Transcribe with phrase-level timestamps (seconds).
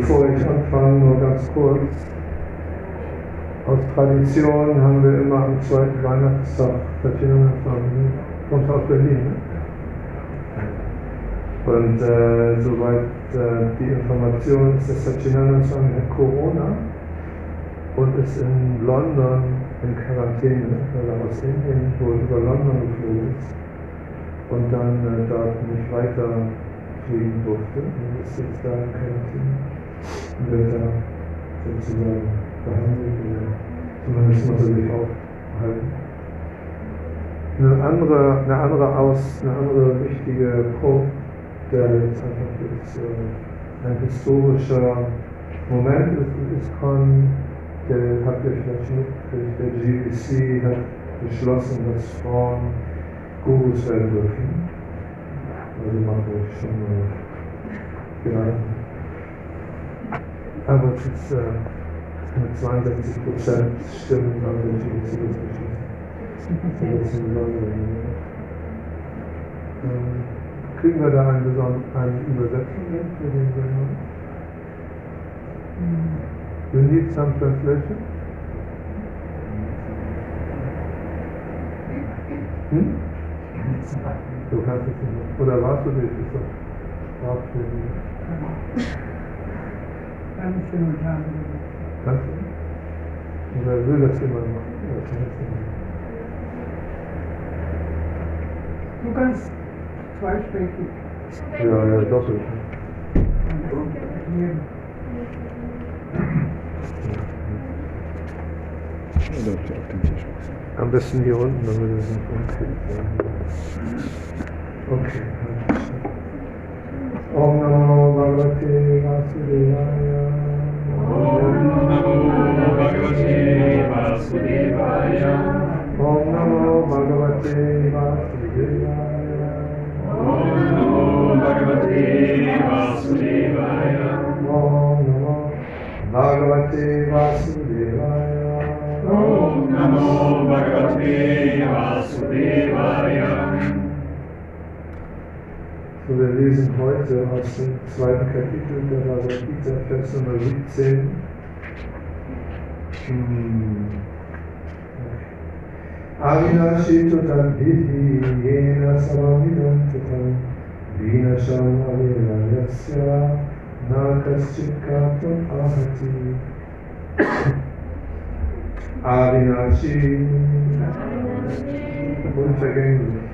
[0.00, 1.92] Bevor ich anfange, nur ganz kurz.
[3.66, 6.70] Aus Tradition haben wir immer am zweiten Weihnachtstag
[7.02, 7.52] Tatjana
[8.48, 9.20] kommt aus Berlin.
[9.28, 9.36] Ne?
[11.66, 16.72] Und äh, soweit äh, die Information ist, dass Satchinanand hat Corona
[17.96, 19.42] und ist in London
[19.82, 23.54] in Quarantäne, weil er aus Indien wohl über London geflogen ist
[24.48, 26.48] und dann äh, dort nicht weiter
[27.06, 29.79] fliegen durfte und ist jetzt da in Quarantäne
[30.50, 30.58] da
[31.66, 32.28] sozusagen
[32.64, 33.46] behandelt oder
[34.04, 35.88] zumindest muss er sich aufhalten.
[37.58, 41.10] Eine andere, eine andere, Aus, eine andere wichtige Punkt
[41.72, 45.06] der jetzt einfach jetzt, äh, ein historischer
[45.70, 47.28] Moment ist, ist ISKCON,
[47.88, 52.60] der habt ihr vielleicht mitgekriegt, der GBC hat beschlossen, dass Frauen
[53.44, 54.68] Gurus werden dürfen.
[55.78, 57.02] Also macht euch schon mal
[58.24, 58.79] Gedanken.
[60.66, 61.36] Aber es ist äh,
[62.38, 64.56] mit 62 Prozent Stimmen an
[66.80, 66.90] der.
[69.82, 70.24] Ähm,
[70.80, 71.40] Kriegen wir da eine,
[71.94, 72.84] eine Übersetzung
[73.18, 73.88] für den Seminar?
[76.72, 77.96] You need some translation?
[82.70, 82.84] Hm?
[84.50, 85.40] Du kannst es nicht.
[85.40, 86.12] Oder warst du nicht?
[86.12, 86.42] Ist das
[87.18, 89.09] Sprachfilm?
[90.40, 91.22] Kann ich simultan
[92.02, 92.32] Kannst du?
[93.60, 94.72] Oder will das jemand machen?
[94.88, 95.68] Oder kann das jemand?
[99.04, 99.52] Du kannst
[100.18, 100.88] zweisprechig.
[101.58, 102.40] Ja, ja, doppelt.
[109.30, 110.24] Oder auf dem Tisch.
[110.78, 112.80] Am besten hier unten, damit es nicht umkippt.
[114.90, 115.22] Okay.
[117.34, 120.19] Om Namo Bhagavate Vasudevaya.
[137.10, 138.50] Vasudevaya.
[139.06, 143.49] Om Namo Bhagavate Vasudevaya.
[146.10, 151.08] So, wir lesen heute aus dem zweiten Kapitel der Bhagavad Gita, Vers Nummer 17.
[153.06, 153.86] Hm.
[156.20, 160.34] Avinashi tutam hiti yena samamidam tutam
[160.98, 163.38] vinasham avira yasya
[163.88, 166.10] na kaschit katam ahati.
[169.04, 170.26] Avinashi,
[172.36, 173.30] unvergänglich.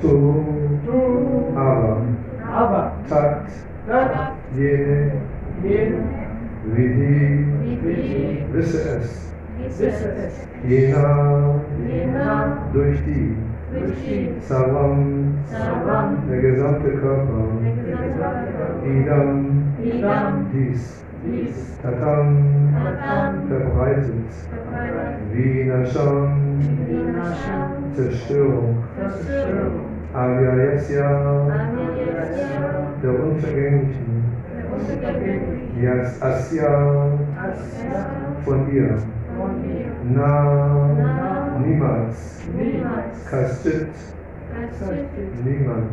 [0.00, 0.57] Tu,
[1.54, 2.02] aber,
[2.54, 2.92] Aber.
[3.08, 3.46] Tat,
[3.86, 4.10] das
[4.56, 5.12] jene,
[5.62, 6.02] jene
[6.74, 7.46] vidhi,
[7.82, 12.58] Vidhi, wisse es, wisse es, jener, jener.
[12.72, 13.36] Durch die,
[13.72, 14.28] durch die.
[14.40, 17.44] Savam, Sarvam, der gesamte Körper,
[18.84, 24.30] Idam, Idam, dies, dies, Tatam, Tatam, verbreitet,
[25.32, 31.08] Vinasham, Vinasham, Zerstörung, Zerstörung, Avyayasya,
[33.02, 34.24] der Unvergänglichen,
[34.72, 37.12] Unvergänglich, Yas Asya,
[38.44, 38.98] von mir,
[40.14, 40.88] na,
[41.64, 42.42] niemals,
[43.30, 43.88] Kastit,
[45.44, 45.92] niemand,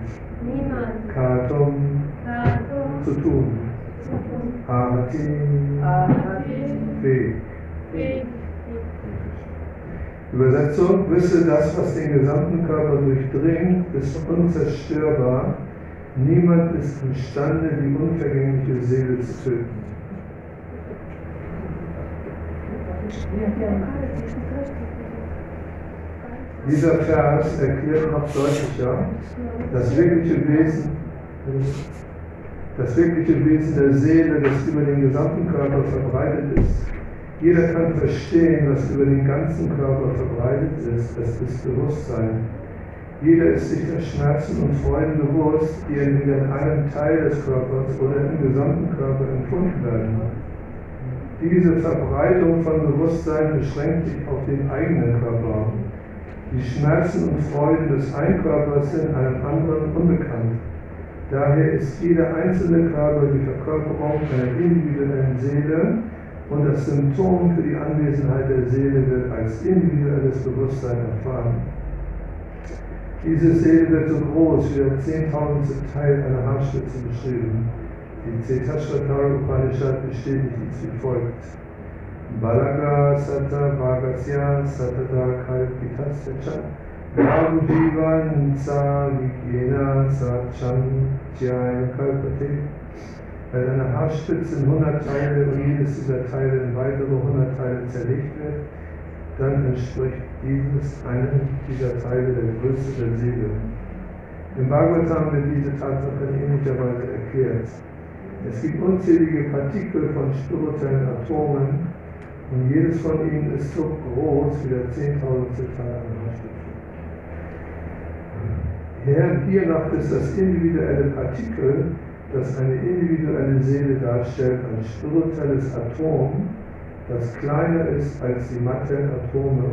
[1.13, 2.03] Katum,
[3.03, 3.51] zu tun,
[4.67, 5.39] Ahati.
[7.01, 7.35] Weg
[10.35, 15.55] Übersetzung, wisse das, was den gesamten Körper durchdringt, ist unzerstörbar.
[16.17, 19.85] Niemand ist imstande, die unvergängliche Seele zu töten.
[26.69, 29.05] Dieser Vers erklärt noch deutlicher
[29.71, 30.89] das wirkliche Wesen,
[32.77, 36.94] das wirkliche Wesen der Seele, das über den gesamten Körper verbreitet ist.
[37.41, 41.19] Jeder kann verstehen, was über den ganzen Körper verbreitet ist.
[41.19, 42.45] Das ist Bewusstsein.
[43.21, 47.99] Jeder ist sich der Schmerzen und Freuden bewusst, die entweder in einem Teil des Körpers
[47.99, 50.21] oder im gesamten Körper empfunden werden.
[51.41, 55.73] Diese Verbreitung von Bewusstsein beschränkt sich auf den eigenen Körper.
[56.53, 60.55] Die Schmerzen und Freuden des einen Körpers sind einem anderen unbekannt.
[61.31, 65.97] Daher ist jeder einzelne Körper die Verkörperung einer individuellen Seele
[66.49, 71.55] und das Symptom für die Anwesenheit der Seele wird als individuelles Bewusstsein erfahren.
[73.25, 77.67] Diese Seele wird so groß wie der zehntausendste Teil einer Haarspitze beschrieben.
[78.25, 81.43] Die Cetasvatara Upanishad bestätigt dies wie folgt.
[82.41, 86.61] Balaga Sata Bhagasya Satata Kalpitasya
[87.17, 91.07] Rabujivan Sa Vikyena Sacham
[91.39, 92.74] Jaya Kalpate
[93.55, 98.35] Wenn eine Haarspitze in 100 Teile und jedes dieser Teile in weitere 100 Teile zerlegt
[98.43, 98.67] wird,
[99.39, 103.47] dann entspricht dieses einem dieser Teile der Größe der Seele.
[104.59, 107.69] Im Bhagavatam wird diese Tatsache in ähnlicher Weise erklärt.
[108.49, 111.87] Es gibt unzählige Partikel von spirituellen Atomen
[112.51, 116.65] und jedes von ihnen ist so groß wie der zehntausendste Teil einer Haarspitze.
[119.49, 121.95] Hier noch ist das individuelle Partikel,
[122.35, 126.49] das eine individuelle Seele darstellt, ein spirituelles Atom,
[127.07, 129.63] das kleiner ist als die materiellen Atome.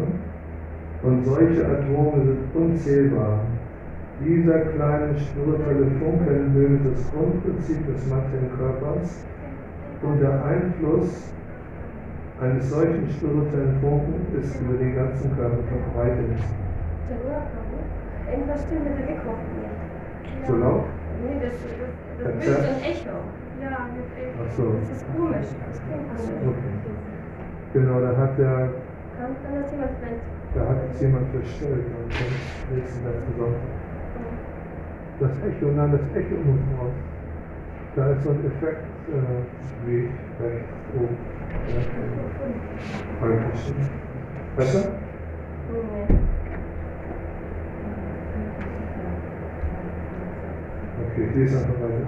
[1.02, 3.40] Und solche Atome sind unzählbar.
[4.24, 9.24] Dieser kleine spirituelle Funken bildet das Grundprinzip des materiellen Körpers
[10.02, 11.32] und der Einfluss
[12.40, 16.38] eines solchen spirituellen Funken ist über den ganzen Körper verbreitet.
[18.30, 20.46] Irgendwas stimmt mit der nicht.
[20.46, 20.84] So laut?
[21.22, 21.54] Nee, das,
[22.24, 23.16] das, so ein Echo.
[23.62, 24.38] Ja, mit Echo.
[24.42, 24.64] Ach so.
[24.80, 25.50] Das ist komisch.
[25.66, 26.46] Das klingt komisch.
[26.46, 26.72] Okay.
[27.72, 28.68] Genau, da hat der,
[29.16, 30.22] Kann, kann das jemand vielleicht...
[30.54, 33.72] da hat jetzt jemand verstellt und dann nächsten letzten Sonntag.
[35.20, 36.92] Das Echo, nein, das Echo muss raus.
[37.94, 40.10] Da ist so ein Effekt, äh, wie
[40.42, 41.16] rechts oben.
[43.20, 43.38] Ja.
[44.56, 44.84] Besser?
[45.70, 46.31] Nee.
[51.12, 52.06] Okay, ich lese einfach weiter.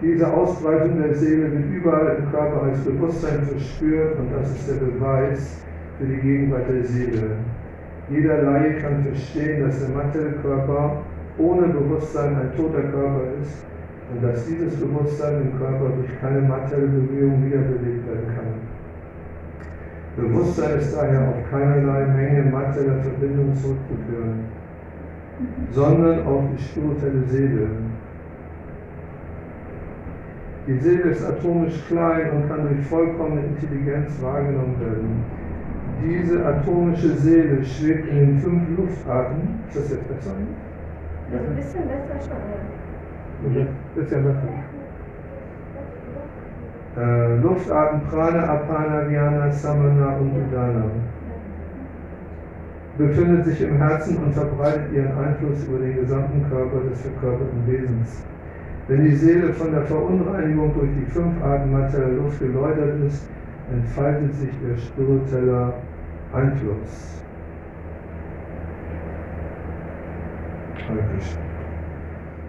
[0.00, 4.84] Diese Ausbreitung der Seele wird überall im Körper als Bewusstsein verspürt und das ist der
[4.86, 5.64] Beweis
[5.98, 7.36] für die Gegenwart der Seele.
[8.08, 11.02] Jeder Laie kann verstehen, dass der materielle Körper
[11.38, 13.64] ohne Bewusstsein ein toter Körper ist
[14.12, 18.62] und dass dieses Bewusstsein im Körper durch keine materielle Berührung wiederbelebt werden kann.
[20.16, 24.61] Bewusstsein ist daher auf keinerlei Menge materieller Verbindung zurückzuführen,
[25.72, 27.68] sondern auf die spirituelle Seele.
[30.66, 35.24] Die Seele ist atomisch klein und kann durch vollkommene Intelligenz wahrgenommen werden.
[36.04, 39.60] Diese atomische Seele schwebt in den fünf Luftarten.
[39.68, 40.30] Ist das jetzt besser?
[41.32, 43.66] Also ein bisschen besser schon, ja.
[44.02, 44.48] Ist ja besser.
[46.94, 50.84] Äh, Luftarten Prana, Apana, Vyana, Samana und Udana.
[52.98, 58.22] Befindet sich im Herzen und verbreitet ihren Einfluss über den gesamten Körper des verkörperten Wesens.
[58.88, 63.26] Wenn die Seele von der Verunreinigung durch die fünf Arten materieller Luft geläutert ist,
[63.72, 65.74] entfaltet sich ihr spiritueller
[66.34, 67.22] Einfluss.
[70.88, 71.40] Hare Krishna.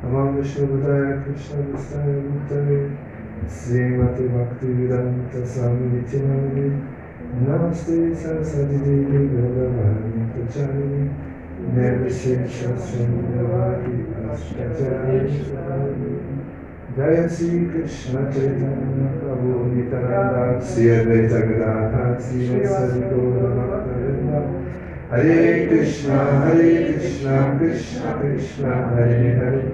[0.04, 0.68] Namah Vishnu
[1.24, 2.90] Krishna Vistaya Bhutale
[3.48, 6.72] Srimati Bhakti Vedanta Swami Nityanamani
[7.34, 8.96] नमस्ते सरस्वती
[9.28, 10.90] भगवान् प्रचारि
[11.78, 13.94] निर्विशेषसुन्दवारि
[14.34, 15.32] अष्टचारि
[16.98, 24.44] जय श्रीकृष्ण चैतन्य प्रभो नितरादां श्री अद्वैत गदाधा श्रीवत्सविगोरभक्तवृन्दा
[25.14, 28.64] हरे कृष्ण हरे कृष्ण कृष्ण कृष्ण
[28.94, 29.66] हरे हरे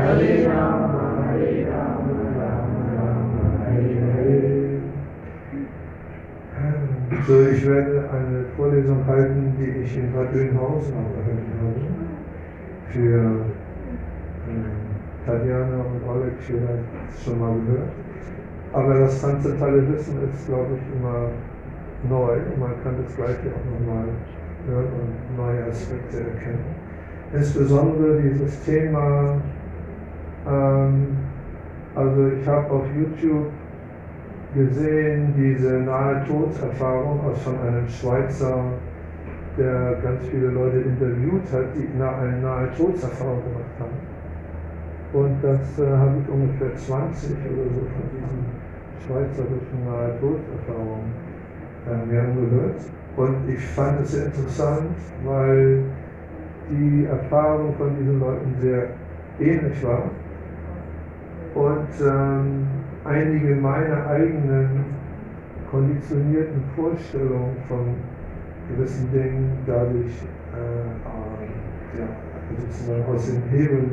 [0.00, 0.82] हरे राम
[1.22, 2.05] हरे Ram
[7.26, 11.80] So, ich werde eine Vorlesung halten, die ich in Bad Oeynhausen auch gehalten habe,
[12.90, 13.18] für
[14.48, 14.64] ähm,
[15.26, 17.90] Tatjana und Oleg vielleicht schon mal gehört.
[18.72, 21.30] Aber das transzendentale Wissen ist, glaube ich, immer
[22.08, 24.04] neu und man kann das Gleiche auch nochmal
[24.68, 26.64] hören und neue Aspekte erkennen.
[27.32, 29.34] Insbesondere dieses Thema,
[30.48, 31.08] ähm,
[31.96, 33.50] also ich habe auf YouTube
[34.56, 38.64] gesehen, diese Nahe-Tods-Erfahrung aus von einem Schweizer,
[39.58, 44.16] der ganz viele Leute interviewt hat, die eine Nahe-Tods-Erfahrung gemacht haben.
[45.12, 48.44] Und das äh, habe ich ungefähr 20 oder so von diesen
[49.06, 51.12] schweizerischen Nahe-Tods-Erfahrungen
[51.86, 52.74] äh, mir.
[53.16, 55.84] Und ich fand es sehr interessant, weil
[56.70, 58.88] die Erfahrung von diesen Leuten sehr
[59.40, 60.10] ähnlich war.
[61.54, 62.66] Und ähm,
[63.06, 64.84] einige meiner eigenen
[65.70, 67.94] konditionierten Vorstellungen von
[68.68, 70.12] gewissen Dingen dadurch
[70.52, 72.06] äh, ja,
[72.58, 73.84] sozusagen aus dem Hebel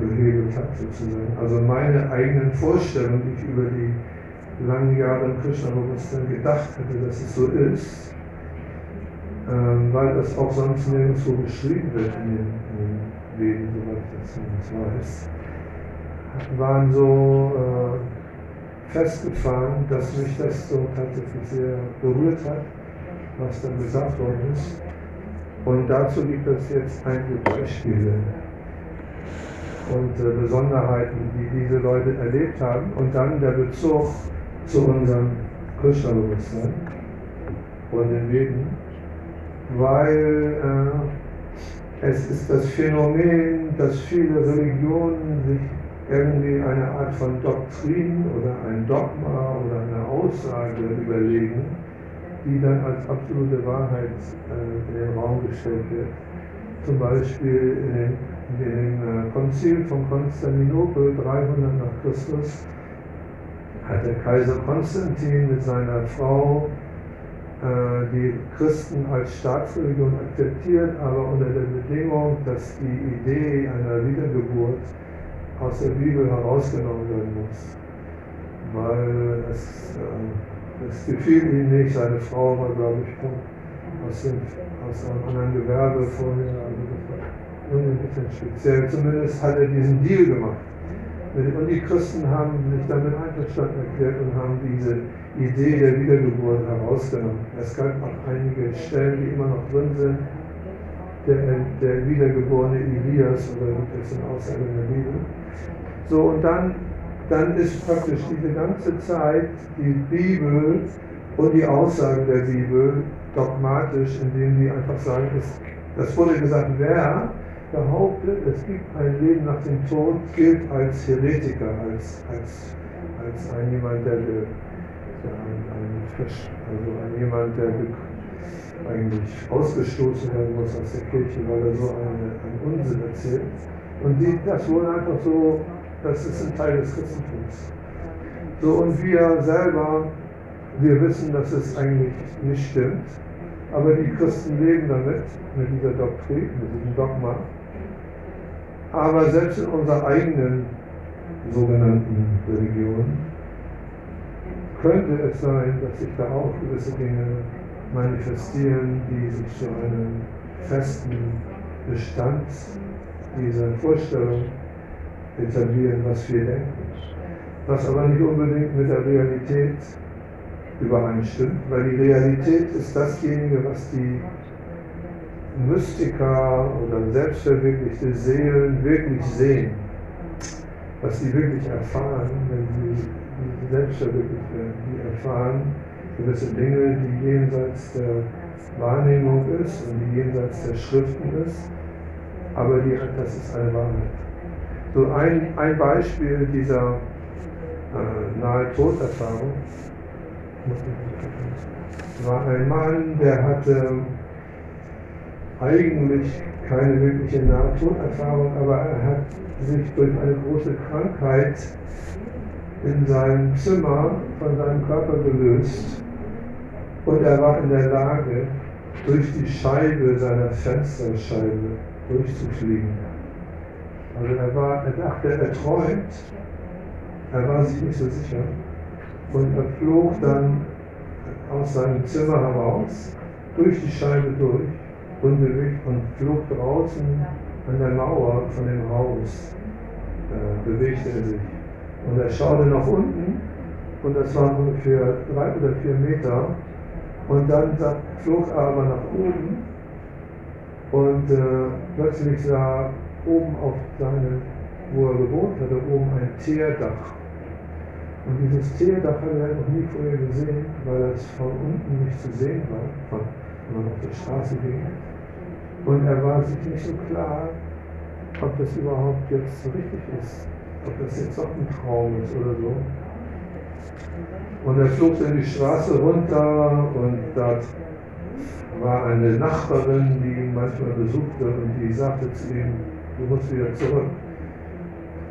[0.00, 1.36] gehebelt hat, sozusagen.
[1.40, 7.20] Also meine eigenen Vorstellungen, die ich über die langen Jahre im Krishna-Bewusstsein gedacht hätte, dass
[7.20, 8.14] es so ist,
[9.50, 12.46] ähm, weil das auch sonst nirgendwo beschrieben wird in den,
[12.78, 15.28] in Schweden, soweit ich das zumindest weiß,
[16.56, 22.62] waren so äh, festgefahren, dass mich das so tatsächlich sehr berührt hat,
[23.38, 24.76] was dann gesagt worden ist.
[25.64, 28.12] Und dazu gibt es jetzt einige Beispiele
[29.90, 34.08] und äh, Besonderheiten, die diese Leute erlebt haben und dann der Bezug
[34.66, 35.30] zu unserem
[35.80, 36.72] Krishna-Bewusstsein
[37.90, 38.66] und den Veden,
[39.76, 40.56] weil
[42.02, 45.60] äh, es ist das Phänomen, dass viele Religionen sich
[46.12, 51.64] irgendwie eine Art von Doktrin oder ein Dogma oder eine Aussage überlegen,
[52.44, 54.10] die dann als absolute Wahrheit
[54.50, 56.08] äh, in den Raum gestellt wird.
[56.84, 58.12] Zum Beispiel in dem,
[58.50, 62.64] in dem äh, Konzil von Konstantinopel 300 nach Christus
[63.88, 66.68] hat der Kaiser Konstantin mit seiner Frau
[67.62, 74.80] äh, die Christen als Staatsreligion akzeptiert, aber unter der Bedingung, dass die Idee einer Wiedergeburt
[75.62, 77.76] aus der Bibel herausgenommen werden muss.
[78.74, 84.40] Weil es, äh, es gefiel ihm nicht, seine Frau war, glaube ich, aus, dem,
[84.88, 86.92] aus einem anderen Gewerbe vorher, also
[88.36, 88.88] speziell.
[88.88, 90.58] Zumindest hat er diesen Deal gemacht.
[91.34, 94.98] Und die Christen haben sich damit einverstanden erklärt und haben diese
[95.38, 97.38] Idee der Wiedergeburt herausgenommen.
[97.58, 100.18] Es gab auch einige Stellen, die immer noch drin sind.
[101.26, 101.36] Der,
[101.80, 105.14] der wiedergeborene Elias, oder gibt es eine Aussage in der Bibel.
[106.12, 106.74] So, und dann,
[107.30, 110.80] dann ist praktisch diese ganze Zeit die Bibel
[111.38, 113.02] und die Aussagen der Bibel
[113.34, 115.58] dogmatisch, indem die einfach sagen, es,
[115.96, 117.30] das wurde gesagt, wer
[117.72, 122.74] behauptet, es gibt ein Leben nach dem Tod, gilt als Heretiker, als, als,
[123.24, 127.72] als ein jemand, der, der ein, ein, also ein jemand, der
[128.92, 133.40] eigentlich ausgestoßen werden muss aus der Kirche, weil er so eine, einen Unsinn erzählt.
[134.04, 135.60] Und die, das wurde einfach so,
[136.02, 137.72] das ist ein Teil des Christentums.
[138.60, 140.06] So, und wir selber,
[140.80, 143.08] wir wissen, dass es eigentlich nicht stimmt,
[143.72, 145.24] aber die Christen leben damit,
[145.56, 147.36] mit dieser Doktrin, mit diesem Dogma.
[148.92, 150.66] Aber selbst in unserer eigenen
[151.50, 153.04] sogenannten Religion
[154.82, 157.26] könnte es sein, dass sich da auch gewisse Dinge
[157.94, 160.20] manifestieren, die sich zu einem
[160.62, 161.16] festen
[161.88, 162.46] Bestand
[163.38, 164.44] dieser Vorstellung
[165.38, 166.72] etablieren, was wir denken.
[167.66, 169.76] Was aber nicht unbedingt mit der Realität
[170.80, 174.20] übereinstimmt, weil die Realität ist dasjenige, was die
[175.68, 179.70] Mystiker oder selbstverwirklichte Seelen wirklich sehen,
[181.02, 183.02] was sie wirklich erfahren, wenn sie
[183.70, 184.72] selbst verwirklicht werden.
[184.90, 185.62] Die erfahren
[186.16, 188.22] gewisse Dinge, die jenseits der
[188.78, 191.70] Wahrnehmung ist und die jenseits der Schriften ist,
[192.54, 193.92] aber die, das ist eine Wahrheit.
[194.94, 196.98] So ein, ein Beispiel dieser
[197.94, 199.52] äh, nahe Toderfahrung
[202.24, 203.90] war ein Mann, der hatte
[205.60, 209.22] eigentlich keine wirkliche Nahtoderfahrung, aber er hat
[209.62, 211.56] sich durch eine große Krankheit
[212.84, 216.02] in seinem Zimmer von seinem Körper gelöst
[217.06, 218.46] und er war in der Lage,
[219.06, 221.76] durch die Scheibe seiner Fensterscheibe
[222.08, 223.11] durchzufliegen.
[224.20, 226.12] Also er, war, er dachte, er träumt,
[227.32, 228.42] er war sich nicht so sicher
[229.32, 230.60] und er flog dann
[231.50, 233.14] aus seinem Zimmer heraus,
[233.56, 234.68] durch die Scheibe durch,
[235.22, 237.26] unbewegt und flog draußen
[237.68, 239.54] an der Mauer von dem Haus,
[240.30, 241.40] äh, bewegte er sich.
[242.10, 243.40] Und er schaute nach unten
[244.02, 246.48] und das waren ungefähr drei oder vier Meter.
[247.28, 247.76] Und dann
[248.18, 249.58] flog er aber nach oben
[250.90, 252.90] und äh, plötzlich sah
[253.26, 254.42] oben auf seinem,
[254.94, 257.14] wo er gewohnt hatte, oben ein Teerdach.
[258.26, 262.30] Und dieses Teerdach hatte er noch nie vorher gesehen, weil es von unten nicht zu
[262.32, 263.26] sehen war, von,
[263.68, 264.86] wenn man auf der Straße ging.
[265.84, 267.48] Und er war sich nicht so klar,
[268.40, 270.46] ob das überhaupt jetzt so richtig ist
[270.86, 272.72] ob das jetzt auch ein Traum ist oder so.
[274.64, 277.58] Und er flog dann die Straße runter und da
[278.80, 282.74] war eine Nachbarin, die ihn manchmal besuchte und die sagte zu ihm,
[283.18, 284.10] du musst wieder zurück.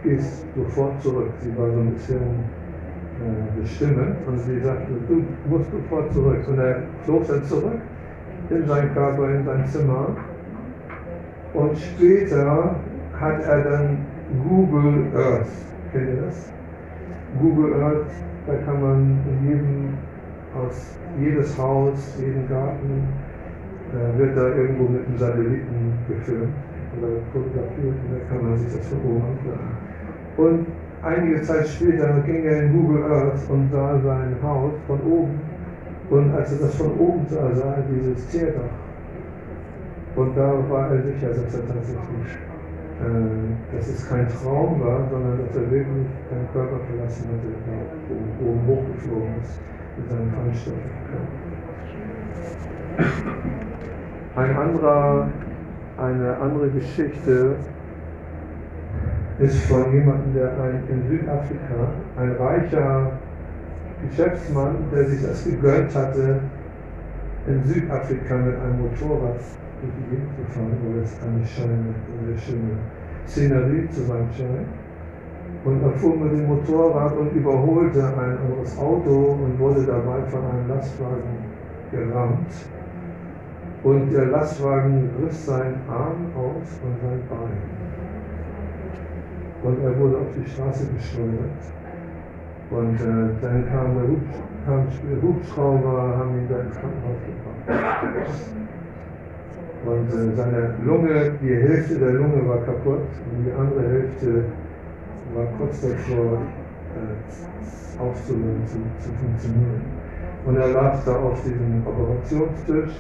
[0.04, 1.32] Gehst sofort zurück.
[1.40, 6.48] Sie war so ein bisschen äh, bestimmend und sie sagte, du musst sofort zurück.
[6.48, 7.80] Und er flog dann zurück
[8.50, 10.16] in seinen Körper, in sein Zimmer.
[11.54, 12.76] Und später
[13.20, 13.98] hat er dann
[14.48, 15.52] Google Earth.
[15.92, 16.52] Kennt ihr das?
[17.40, 18.12] Google Earth,
[18.48, 19.94] da kann man in jedem,
[20.56, 23.08] aus jedes Haus, jeden Garten,
[23.94, 26.54] äh, wird da irgendwo mit einem Satelliten gefilmt.
[26.98, 29.32] Oder fotografiert und da kann man sich das angucken.
[30.38, 30.66] Und
[31.04, 35.40] einige Zeit später ging er in Google Earth und sah sein Haus von oben.
[36.10, 38.76] Und als er das von oben sah, sah er dieses Teerdach.
[40.16, 42.32] Und da war er sicher, dass er tatsächlich,
[43.00, 48.46] äh, dass es kein Traum war, sondern dass er wirklich seinen Körper verlassen hatte, da
[48.46, 49.62] oben, hochgeflogen ist
[49.98, 51.42] mit seinem Feinstoffkörper.
[54.36, 55.30] Ein anderer,
[56.02, 57.56] eine andere Geschichte
[59.40, 63.12] ist von jemandem, der ein, in Südafrika, ein reicher
[64.08, 66.40] Geschäftsmann, der sich das gegönnt hatte,
[67.48, 69.40] in Südafrika mit einem Motorrad
[69.82, 72.78] durch die Gegend zu fahren, wo es eine schöne, eine schöne
[73.28, 74.68] Szenerie zu sein scheint.
[75.64, 80.42] Und er fuhr mit dem Motorrad und überholte ein anderes Auto und wurde dabei von
[80.46, 81.52] einem Lastwagen
[81.92, 82.52] gerammt.
[83.84, 87.58] Und der Lastwagen riss seinen Arm aus und sein Bein.
[89.64, 91.62] Und er wurde auf die Straße geschleudert.
[92.70, 94.22] Und äh, dann kam der, Hub,
[94.66, 94.88] kam
[95.22, 98.06] Hubschrauber, haben ihn da ins Krankenhaus gebracht.
[99.86, 104.46] Und äh, seine Lunge, die Hälfte der Lunge war kaputt und die andere Hälfte
[105.34, 106.38] war kurz davor
[106.94, 109.82] äh, aufzuhören, zu, zu funktionieren.
[110.46, 112.94] Und er lag da auf diesem Operationstisch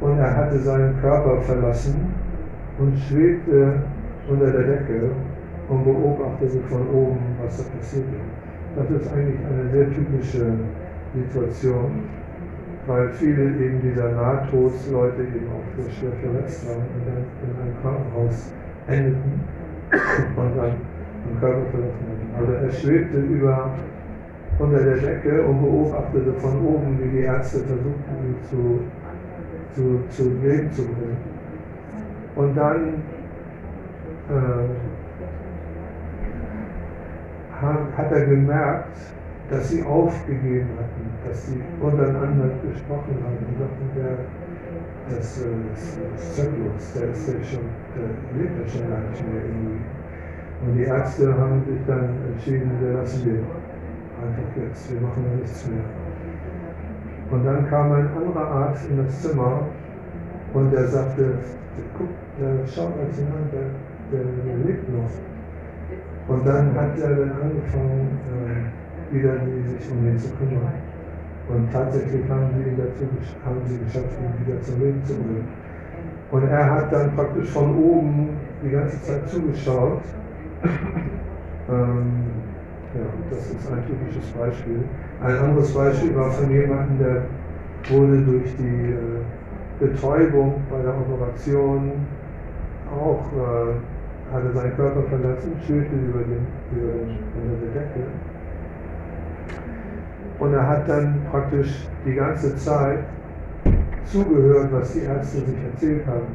[0.00, 2.14] und er hatte seinen Körper verlassen
[2.78, 3.74] und schwebte
[4.28, 5.10] unter der Decke
[5.68, 8.16] und beobachtete von oben, was da passierte.
[8.76, 10.52] Das ist eigentlich eine sehr typische
[11.14, 12.04] Situation,
[12.86, 17.82] weil viele eben dieser Nahtodsleute eben auch sehr schwer verletzt waren und dann in einem
[17.82, 18.52] Krankenhaus
[18.86, 19.40] endeten
[20.36, 20.72] und dann
[21.28, 22.40] den Körper verlassen hatten.
[22.40, 23.70] Also er schwebte über
[24.58, 28.80] unter der Decke und beobachtete von oben, wie die Ärzte versuchten, ihn zu,
[29.74, 31.16] zu, zu Leben zu bringen.
[32.36, 33.02] Und dann
[34.30, 34.68] äh,
[37.96, 38.96] hat er gemerkt,
[39.50, 44.16] dass sie aufgegeben hatten, dass sie untereinander gesprochen haben und sagten, der,
[45.10, 49.42] das, das, das Zeuglos, der ist ja schon, der lebt ja schon gar nicht mehr
[49.42, 49.82] irgendwie.
[50.62, 53.44] Und die Ärzte haben sich dann entschieden, wir lassen den
[54.20, 55.84] einfach jetzt, wir machen nichts mehr.
[57.30, 59.60] Und dann kam ein anderer Arzt in das Zimmer
[60.52, 61.38] und der sagte,
[61.96, 62.08] guck,
[62.40, 63.70] der schaut euch an, der,
[64.10, 65.10] der, der lebt noch.
[66.28, 70.74] Und dann hat er dann angefangen, äh, wieder die, sich um ihn zu kümmern.
[71.48, 73.04] Und tatsächlich haben sie, dazu,
[73.44, 75.48] haben sie geschafft, ihn wieder zum Leben zu bringen.
[76.30, 78.30] Und er hat dann praktisch von oben
[78.64, 80.02] die ganze Zeit zugeschaut.
[81.68, 82.30] ähm,
[82.94, 84.84] ja, das ist ein typisches Beispiel.
[85.22, 87.22] Ein anderes Beispiel war von jemandem, der
[87.90, 89.20] wurde durch die äh,
[89.78, 91.92] Betäubung bei der Operation
[92.90, 98.06] auch äh, hatte seinen Körper verlassen, schwebte über, den, über, den, der Decke.
[100.38, 103.00] Und er hat dann praktisch die ganze Zeit
[104.04, 106.28] zugehört, was die Ärzte sich erzählt haben.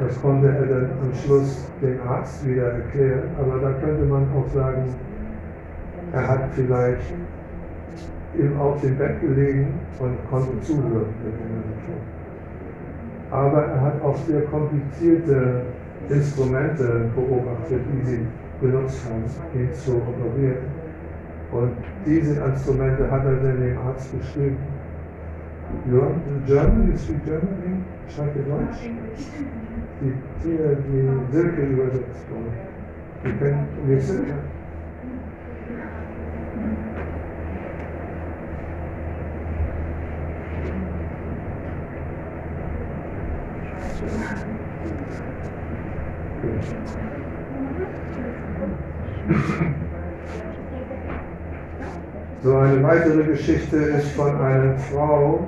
[0.00, 4.48] Das konnte er dann am Schluss dem Arzt wieder erklären, aber da könnte man auch
[4.52, 4.84] sagen,
[6.12, 7.14] er hat vielleicht
[8.58, 11.06] auf dem Bett gelegen und konnte zuhören.
[13.30, 15.62] Aber er hat auch sehr komplizierte
[16.08, 18.26] Instrumente beobachtet, die sie
[18.60, 19.24] benutzt haben,
[19.54, 20.64] ihn zu operieren.
[21.50, 21.72] Und
[22.06, 24.58] diese Instrumente hat er dann dem Arzt beschrieben.
[25.90, 26.14] You're
[26.46, 27.84] German, you speak German?
[28.08, 28.88] Schreibt ihr Deutsch?
[30.00, 32.26] Die, die, die Silke übersetzt.
[33.22, 34.26] Wir können, wir sind,
[52.44, 55.40] So eine weitere Geschichte ist von einer Frau,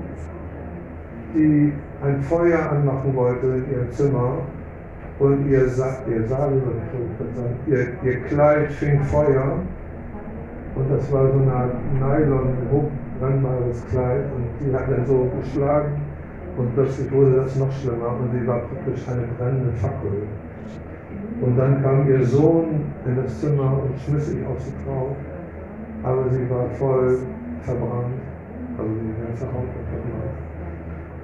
[1.35, 4.39] die ein Feuer anmachen wollte in ihrem Zimmer
[5.21, 6.61] und ihr, Sa ihr Saal,
[7.69, 9.59] ihr, ihr Kleid fing Feuer
[10.75, 16.10] und das war so eine Nylon hochbrennbares Kleid und sie hat dann so geschlagen
[16.61, 20.29] und plötzlich wurde das noch schlimmer und sie war praktisch eine brennende Fackel.
[21.41, 25.17] Und dann kam ihr Sohn in das Zimmer und schmiss sich auf sie drauf,
[26.03, 27.19] aber sie war voll
[27.63, 28.21] verbrannt,
[28.77, 30.37] also die ganze Haut war verbrannt.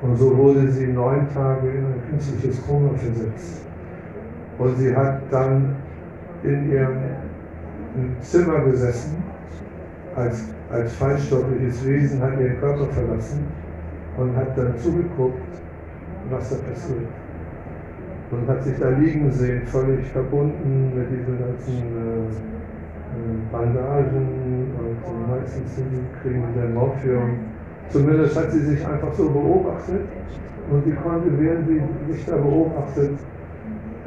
[0.01, 3.67] Und so wurde sie neun Tage in ein künstliches Koma versetzt.
[4.59, 5.77] Und sie hat dann
[6.45, 6.97] in ihrem
[8.21, 9.23] Zimmer gesessen,
[10.15, 13.66] als, als feinstoffliches Wesen, hat ihren Körper verlassen
[14.17, 15.43] und hat dann zugeguckt,
[16.31, 17.09] was da passiert.
[18.31, 25.31] und hat sich da liegen sehen, völlig verbunden mit diesen ganzen äh, äh, Bandagen und
[25.31, 25.81] meistens
[26.23, 27.39] kriegen dann Morphium.
[27.89, 30.03] Zumindest hat sie sich einfach so beobachtet
[30.71, 33.13] und sie konnte, während sie sich da beobachtet,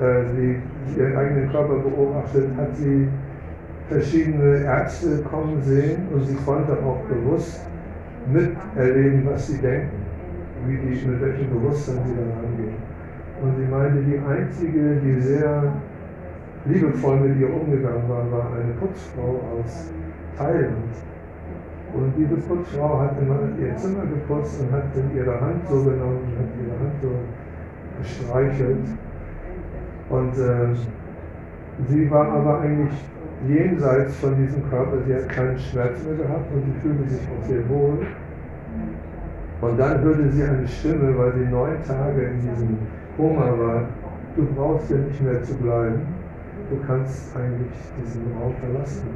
[0.02, 3.08] äh, sie ihren eigenen Körper beobachtet, hat sie
[3.88, 7.62] verschiedene Ärzte kommen sehen und sie konnte auch bewusst
[8.32, 9.99] miterleben, was sie denken,
[10.68, 12.76] wie die, mit welchem Bewusstsein sie dann angehen.
[13.42, 15.74] Und sie meinte, die einzige, die sehr
[16.66, 19.92] liebevoll mit ihr umgegangen war, war eine Putzfrau aus
[20.38, 20.94] Thailand.
[21.94, 26.22] Und diese Putzfrau hat immer ihr Zimmer geputzt und hat in ihre Hand so genommen,
[26.38, 27.10] hat ihre Hand so
[28.00, 28.86] gestreichelt.
[30.10, 30.76] Und äh,
[31.88, 32.94] sie war aber eigentlich
[33.48, 37.48] jenseits von diesem Körper, sie hat keinen Schmerz mehr gehabt und sie fühlte sich auch
[37.48, 38.06] sehr wohl.
[39.62, 42.78] Und dann hörte sie eine Stimme, weil sie neun Tage in diesem
[43.18, 43.84] Koma war,
[44.36, 46.02] du brauchst hier nicht mehr zu bleiben,
[46.70, 49.10] du kannst eigentlich diesen Raum verlassen.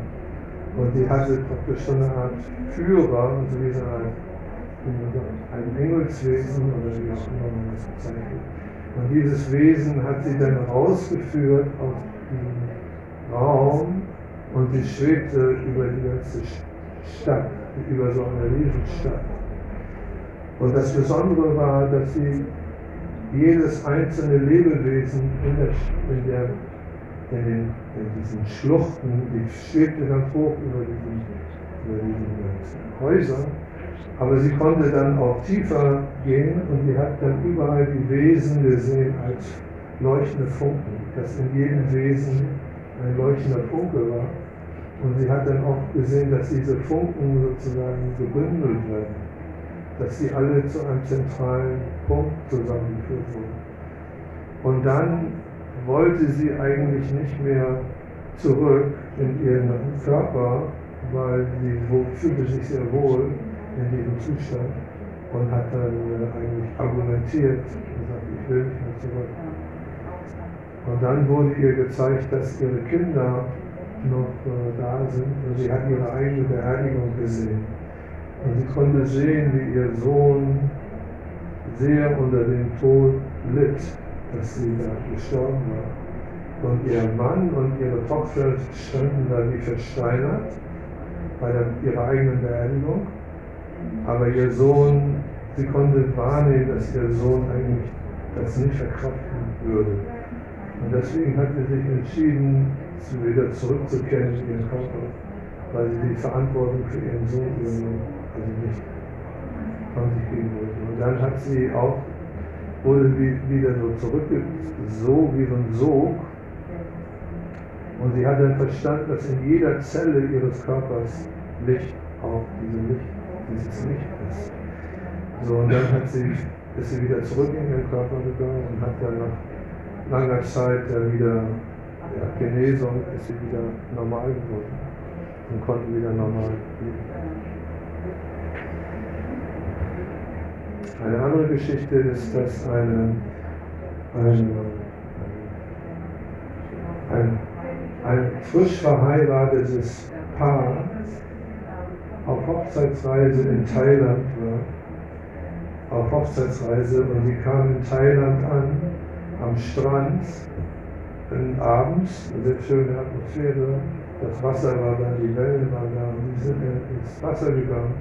[0.76, 2.34] Und sie hatte praktisch so eine Art
[2.72, 4.12] Führer, wie so Art,
[5.54, 8.42] ein Engelswesen oder wie auch immer man das bezeichnet.
[8.96, 11.96] Und dieses Wesen hat sie dann rausgeführt aus
[12.30, 14.02] diesem Raum
[14.54, 16.42] und sie schwebte über die ganze
[17.22, 17.50] Stadt,
[17.90, 19.22] über so eine Riesenstadt.
[20.64, 22.46] Und das Besondere war, dass sie
[23.34, 26.44] jedes einzelne Lebewesen in, der, in, der,
[27.38, 27.60] in, den,
[28.00, 31.22] in diesen Schluchten, die schwebte ganz hoch über diesen,
[31.86, 33.46] über diesen Häusern,
[34.20, 39.16] aber sie konnte dann auch tiefer gehen und sie hat dann überall die Wesen gesehen
[39.26, 39.46] als
[40.00, 42.48] leuchtende Funken, dass in jedem Wesen
[43.04, 44.28] ein leuchtender Funke war.
[45.04, 49.23] Und sie hat dann auch gesehen, dass diese Funken sozusagen gebündelt werden,
[50.00, 53.64] dass sie alle zu einem zentralen Punkt zusammengeführt wurden.
[54.64, 55.28] Und dann
[55.86, 57.80] wollte sie eigentlich nicht mehr
[58.38, 59.70] zurück in ihren
[60.04, 60.64] Körper,
[61.12, 61.78] weil sie
[62.16, 63.32] fühlte sich sehr wohl
[63.78, 64.72] in diesem Zustand
[65.34, 65.92] und hat dann
[66.34, 69.30] eigentlich argumentiert und gesagt, ich will nicht mehr zurück.
[70.86, 73.46] Und dann wurde ihr gezeigt, dass ihre Kinder
[74.10, 77.66] noch äh, da sind und sie hat ihre eigene Beerdigung gesehen.
[78.46, 80.60] Und sie konnte sehen, wie ihr Sohn
[81.78, 83.16] sehr unter dem Tod
[83.54, 83.82] litt,
[84.36, 86.70] dass sie da gestorben war.
[86.70, 90.52] Und ihr Mann und ihre Tochter standen da wie versteinert
[91.40, 93.08] bei der, ihrer eigenen Beerdigung.
[94.08, 95.16] Aber ihr Sohn,
[95.58, 97.90] sie konnte wahrnehmen, dass ihr Sohn eigentlich
[98.36, 99.92] das nicht verkraften würde.
[100.84, 102.72] Und deswegen hat sie sich entschieden,
[103.24, 105.04] wieder zurückzukehren in ihren Körper,
[105.74, 107.52] weil sie die Verantwortung für ihren Sohn
[108.36, 108.82] also nicht
[109.94, 110.80] von sich geben wollte.
[110.92, 111.98] Und dann hat sie auch,
[112.84, 113.14] wurde
[113.50, 114.30] wieder so zurück,
[114.88, 116.16] so wie so ein Sog.
[118.02, 121.30] Und sie hat dann verstanden, dass in jeder Zelle ihres Körpers
[121.66, 123.10] Licht auf diesem Licht,
[123.52, 124.52] dieses Licht ist.
[125.46, 126.32] So, und dann hat sie,
[126.80, 131.44] ist sie wieder zurück in ihren Körper gegangen und hat dann nach langer Zeit wieder
[132.14, 133.64] ja, Genesung ist sie wieder
[133.96, 134.74] normal geworden
[135.52, 137.13] und konnte wieder normal leben.
[141.06, 143.16] Eine andere Geschichte ist, dass eine,
[144.16, 144.48] eine,
[147.12, 147.40] ein,
[148.06, 150.78] ein frisch verheiratetes Paar
[152.26, 156.00] auf Hochzeitsreise in Thailand war.
[156.00, 158.82] Auf Hochzeitsreise und die kamen in Thailand an,
[159.42, 160.22] am Strand
[161.60, 163.80] abends, eine sehr schöne Atmosphäre.
[164.22, 167.94] Das Wasser war da, die Wellen waren da und die sind ins Wasser gegangen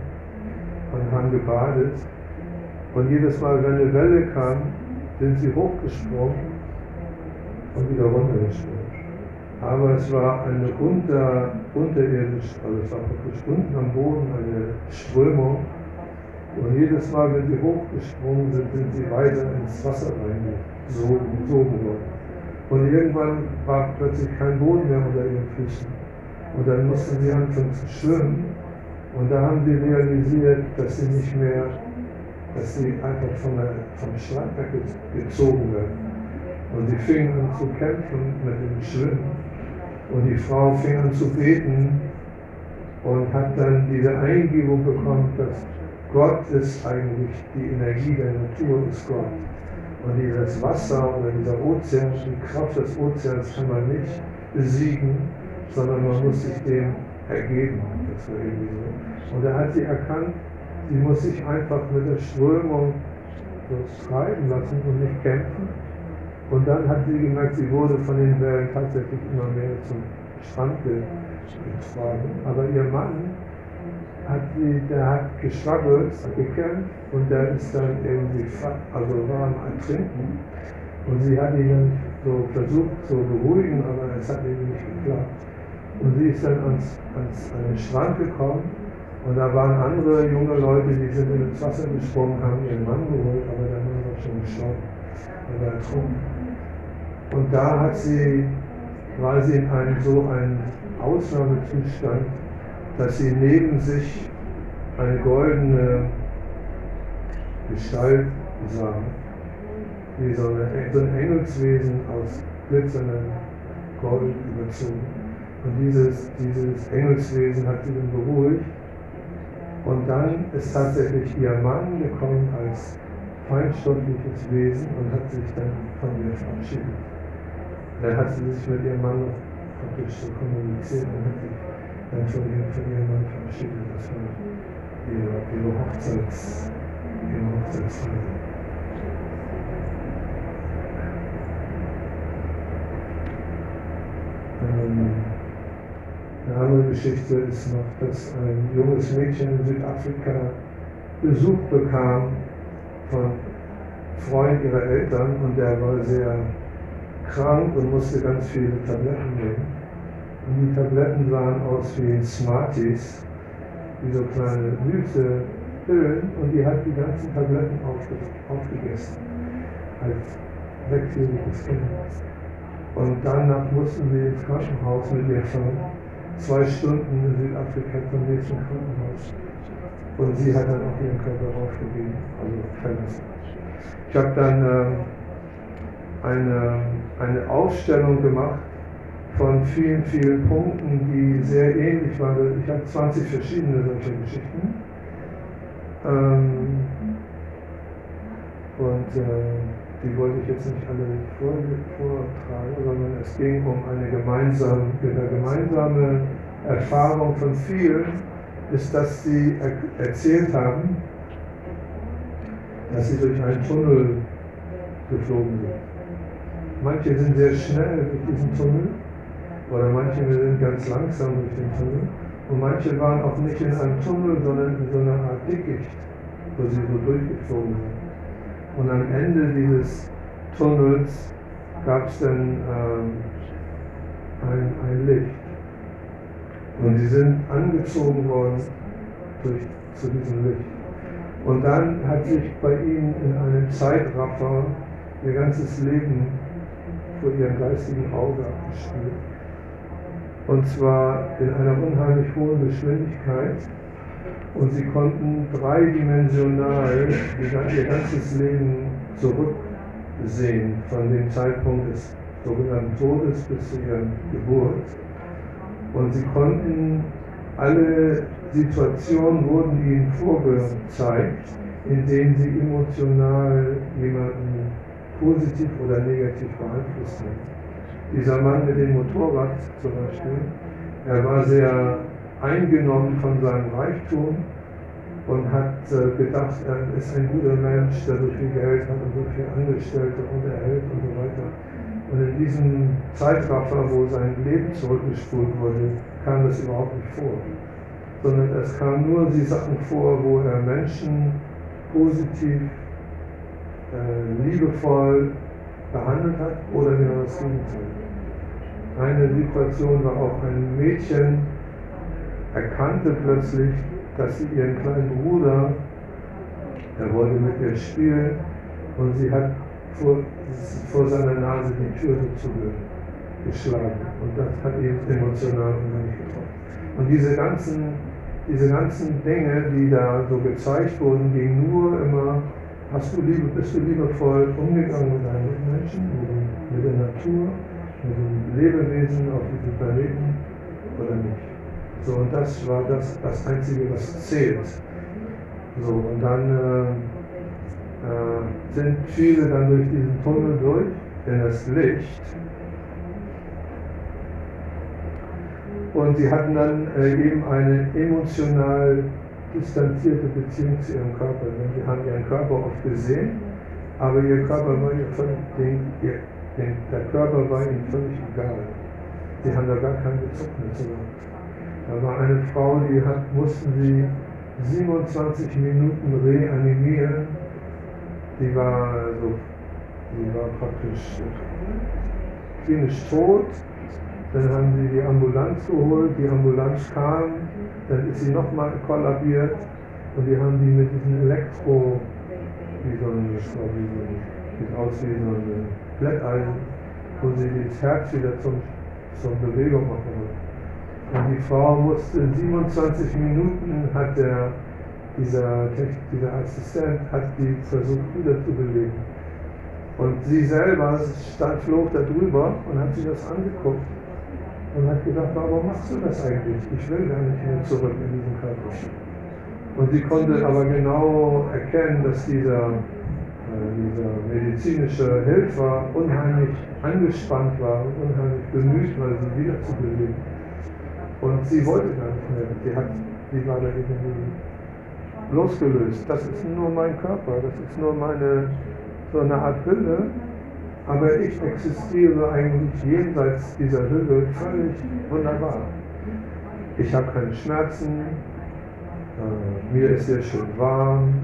[0.93, 1.95] und haben gebadet.
[2.95, 4.57] Und jedes Mal, wenn eine Welle kam,
[5.19, 6.35] sind sie hochgesprungen
[7.75, 8.83] und wieder runtergesprungen.
[9.63, 15.59] Aber es war eine unter, unterirdisch, also es war wirklich unten am Boden eine Strömung.
[16.61, 22.13] Und jedes Mal, wenn sie hochgesprungen sind, sind sie weiter ins Wasser reingesogen worden.
[22.69, 25.87] Und irgendwann war plötzlich kein Boden mehr unter ihren Füßen.
[26.57, 28.45] Und dann mussten sie anfangen zu schwimmen.
[29.19, 31.67] Und da haben sie realisiert, dass sie nicht mehr,
[32.55, 36.13] dass sie einfach von der, vom Strand weggezogen werden.
[36.77, 39.31] Und sie fingen an zu kämpfen mit dem Schwimmen.
[40.13, 42.01] Und die Frau fing an zu beten
[43.05, 45.57] und hat dann diese Eingebung bekommen, dass
[46.13, 49.33] Gott ist eigentlich die Energie der Natur, ist Gott.
[50.05, 54.21] Und dieses Wasser oder dieser Ozean, die Kraft des Ozeans kann man nicht
[54.53, 55.17] besiegen,
[55.71, 56.95] sondern man muss sich dem
[57.29, 57.81] ergeben.
[59.35, 60.35] Und da hat sie erkannt,
[60.93, 62.93] sie muss sich einfach mit der Strömung
[63.71, 63.77] so
[64.09, 65.69] treiben lassen und nicht kämpfen.
[66.51, 69.97] Und dann hat sie gemerkt, sie wurde von den Wellen tatsächlich immer mehr zum
[70.53, 71.01] Strand ge-
[71.65, 72.29] getragen.
[72.45, 73.33] Aber ihr Mann
[74.29, 78.45] hat sie, der hat hat gekämpft und der ist dann irgendwie,
[78.93, 80.39] also war am Ertrinken.
[81.09, 81.93] Und sie hat ihn dann
[82.25, 85.41] so versucht zu beruhigen, aber es hat eben nicht geklappt.
[86.01, 88.82] Und sie ist dann ans, ans, an den Strand gekommen
[89.25, 93.45] und da waren andere junge Leute, die sind ins Wasser gesprungen, haben ihren Mann geholt,
[93.49, 94.83] aber der Mann war schon gestorben.
[95.55, 96.17] Er war ertrunken.
[97.33, 98.45] Und da hat sie,
[99.21, 100.59] war sie in einem so einem
[101.01, 102.27] Ausnahmezustand,
[102.99, 104.29] dass sie neben sich
[104.99, 106.07] eine goldene
[107.73, 108.27] Gestalt
[108.69, 108.95] sah,
[110.19, 113.25] wie so, eine, so ein Engelswesen aus glitzerndem
[114.01, 115.01] Gold überzogen.
[115.65, 118.65] Und dieses, dieses Engelswesen hat sie dann beruhigt.
[119.85, 122.97] Und dann ist tatsächlich ihr Mann gekommen als
[123.49, 126.95] feinstoffliches Wesen und hat sich dann von ihr verabschiedet.
[128.01, 129.25] Dann hat sie sich mit ihrem Mann
[129.81, 131.57] praktisch so kommuniziert und hat sich
[132.13, 133.83] dann von, ihr, von ihrem Mann verabschiedet.
[133.97, 134.23] Das war
[135.11, 136.71] ihre, ihre, Hochzeits,
[137.27, 138.13] ihre Hochzeitsfeier.
[144.63, 145.42] Ähm,
[146.47, 150.51] eine andere Geschichte ist noch, dass ein junges Mädchen in Südafrika
[151.23, 152.29] Besuch bekam
[153.11, 153.33] von
[154.19, 156.35] Freund ihrer Eltern und der war sehr
[157.31, 159.67] krank und musste ganz viele Tabletten nehmen.
[160.47, 163.25] Und die Tabletten sahen aus wie Smarties,
[164.03, 165.43] wie so kleine süße
[165.87, 168.15] Pillen und die hat die ganzen Tabletten aufge
[168.49, 169.17] aufgegessen,
[170.03, 170.39] als
[170.91, 171.81] sechsjähriges Kind.
[172.97, 176.02] Und danach mussten sie ins Krankenhaus mit ihr fahren.
[176.39, 179.33] Zwei Stunden in Südafrika zum nächsten Krankenhaus.
[180.19, 183.23] Und sie hat dann auch ihren Körper aufgegeben, also verlassen.
[184.11, 184.97] Ich habe dann ähm,
[186.23, 186.81] eine,
[187.19, 188.61] eine Aufstellung gemacht
[189.39, 192.63] von vielen, vielen Punkten, die sehr ähnlich waren.
[192.63, 194.75] Ich habe 20 verschiedene solcher Geschichten.
[196.05, 196.81] Ähm,
[198.79, 201.07] und äh, die wollte ich jetzt nicht alle
[201.39, 201.55] vor,
[201.97, 206.21] vortragen, sondern es ging um eine gemeinsame, eine gemeinsame
[206.69, 208.05] Erfahrung von vielen,
[208.73, 210.97] ist, dass sie er erzählt haben,
[212.95, 214.17] dass sie durch einen Tunnel
[215.11, 215.83] geflogen sind.
[216.83, 218.89] Manche sind sehr schnell durch diesen Tunnel
[219.71, 222.09] oder manche sind ganz langsam durch den Tunnel
[222.49, 225.91] und manche waren auch nicht in einem Tunnel, sondern in so einer Art Dickicht,
[226.57, 228.02] wo sie so durchgeflogen sind.
[228.77, 230.11] Und am Ende dieses
[230.57, 231.33] Tunnels
[231.85, 233.13] gab es dann ähm,
[234.43, 235.35] ein, ein Licht.
[236.83, 238.63] Und sie sind angezogen worden
[239.43, 239.63] durch,
[239.95, 240.65] zu diesem Licht.
[241.45, 244.65] Und dann hat sich bei ihnen in einem Zeitraffer
[245.25, 246.29] ihr ganzes Leben
[247.21, 249.13] vor ihrem geistigen Auge abgespielt.
[250.47, 253.57] Und zwar in einer unheimlich hohen Geschwindigkeit.
[254.55, 257.09] Und sie konnten dreidimensional
[257.41, 258.87] ihr ganzes Leben
[259.17, 264.85] zurücksehen, von dem Zeitpunkt des sogenannten Todes bis zu ihrer Geburt.
[265.95, 267.05] Und sie konnten
[267.57, 271.49] alle Situationen wurden ihnen vorgezeigt,
[271.89, 274.71] in denen sie emotional jemanden
[275.21, 277.53] positiv oder negativ beeinflusst haben.
[278.15, 280.39] Dieser Mann mit dem Motorrad zum Beispiel,
[281.07, 281.99] er war sehr
[282.43, 284.37] eingenommen von seinem Reichtum
[285.29, 289.15] und hat äh, gedacht, er ist ein guter Mensch, der so viel Geld hat und
[289.15, 291.47] so viele Angestellte und erhält und so weiter.
[292.11, 295.93] Und in diesem Zeitraffer, wo sein Leben zurückgespult wurde,
[296.25, 297.39] kam das überhaupt nicht vor.
[298.23, 301.33] Sondern es kamen nur die Sachen vor, wo er Menschen
[301.93, 302.61] positiv,
[303.93, 305.31] äh, liebevoll
[305.93, 307.93] behandelt hat oder genau das Gegenteil.
[309.01, 311.39] Eine Situation war auch ein Mädchen,
[312.55, 313.71] erkannte plötzlich,
[314.17, 315.73] dass sie ihren kleinen Bruder,
[316.99, 318.37] er wollte mit ihr spielen
[318.99, 319.53] und sie hat
[319.95, 320.19] vor,
[320.91, 323.93] vor seiner Nase die Tür zugeschlagen.
[324.21, 326.53] Und das hat ihn emotional unheimlich getroffen.
[326.99, 327.95] Und diese ganzen,
[328.49, 332.43] diese ganzen Dinge, die da so gezeigt wurden, gingen nur immer,
[332.93, 335.49] hast du liebe, bist du liebevoll umgegangen mit deinen
[335.89, 337.49] dem, mit der Natur,
[338.05, 340.37] mit den Lebewesen auf diesem Planeten
[340.99, 341.52] oder nicht.
[342.05, 344.67] So, und das war das, das Einzige, was zählt.
[345.81, 346.91] So, und dann äh,
[348.07, 350.87] äh, sind viele dann durch diesen Tunnel durch,
[351.27, 352.23] in das Licht.
[355.95, 359.05] Und sie hatten dann äh, eben eine emotional
[359.55, 361.45] distanzierte Beziehung zu ihrem Körper.
[361.45, 363.39] Denn sie haben ihren Körper oft gesehen,
[363.99, 365.27] aber ihr Körper war ihr, von
[365.59, 366.19] den, ihr,
[366.57, 368.59] Den, der Körper war ihnen völlig egal.
[369.45, 371.23] Die haben da gar keine Bezugnisse gehabt.
[371.93, 374.05] Da war eine Frau, die hat, mussten sie
[374.75, 377.27] 27 Minuten reanimieren.
[378.41, 379.35] Die war also,
[380.17, 381.21] die war praktisch
[382.65, 383.47] klinisch tot.
[384.33, 387.25] Dann haben sie die Ambulanz geholt, die Ambulanz kam,
[387.91, 389.57] dann ist sie nochmal kollabiert
[390.17, 392.01] und die haben die mit diesem Elektro,
[392.85, 394.17] wie so ein, wie so ein,
[394.59, 395.67] sieht aus wie so ein
[396.01, 396.55] Blätteisen,
[397.21, 398.55] wo sie das Herz wieder zum,
[399.21, 400.42] zur Bewegung machen.
[401.13, 404.49] Und die Frau musste in 27 Minuten hat der,
[405.19, 405.69] dieser,
[406.11, 408.93] dieser Assistent hat die versucht wieder zu bewegen.
[409.99, 410.99] Und sie selber
[411.35, 413.85] stand, flog da drüber und hat sich das angeguckt
[414.75, 416.63] und hat gedacht, warum machst du das eigentlich?
[416.81, 418.73] Ich will gar nicht mehr zurück in diesen Körper.
[419.77, 427.83] Und sie konnte aber genau erkennen, dass dieser, äh, dieser medizinische Helfer unheimlich angespannt war
[427.83, 430.32] und unheimlich bemüht war, sie wieder zu bewegen.
[431.23, 432.47] Und sie wollte gar nicht mehr.
[432.65, 432.91] Sie, hat,
[433.31, 434.33] sie war da irgendwie
[435.33, 436.05] losgelöst.
[436.09, 438.49] Das ist nur mein Körper, das ist nur meine,
[439.13, 440.11] so eine Art Hülle.
[440.87, 444.75] Aber ich existiere eigentlich jenseits dieser Hülle völlig
[445.11, 445.63] wunderbar.
[446.77, 448.01] Ich habe keine Schmerzen,
[449.21, 451.15] äh, mir ist sehr schön warm,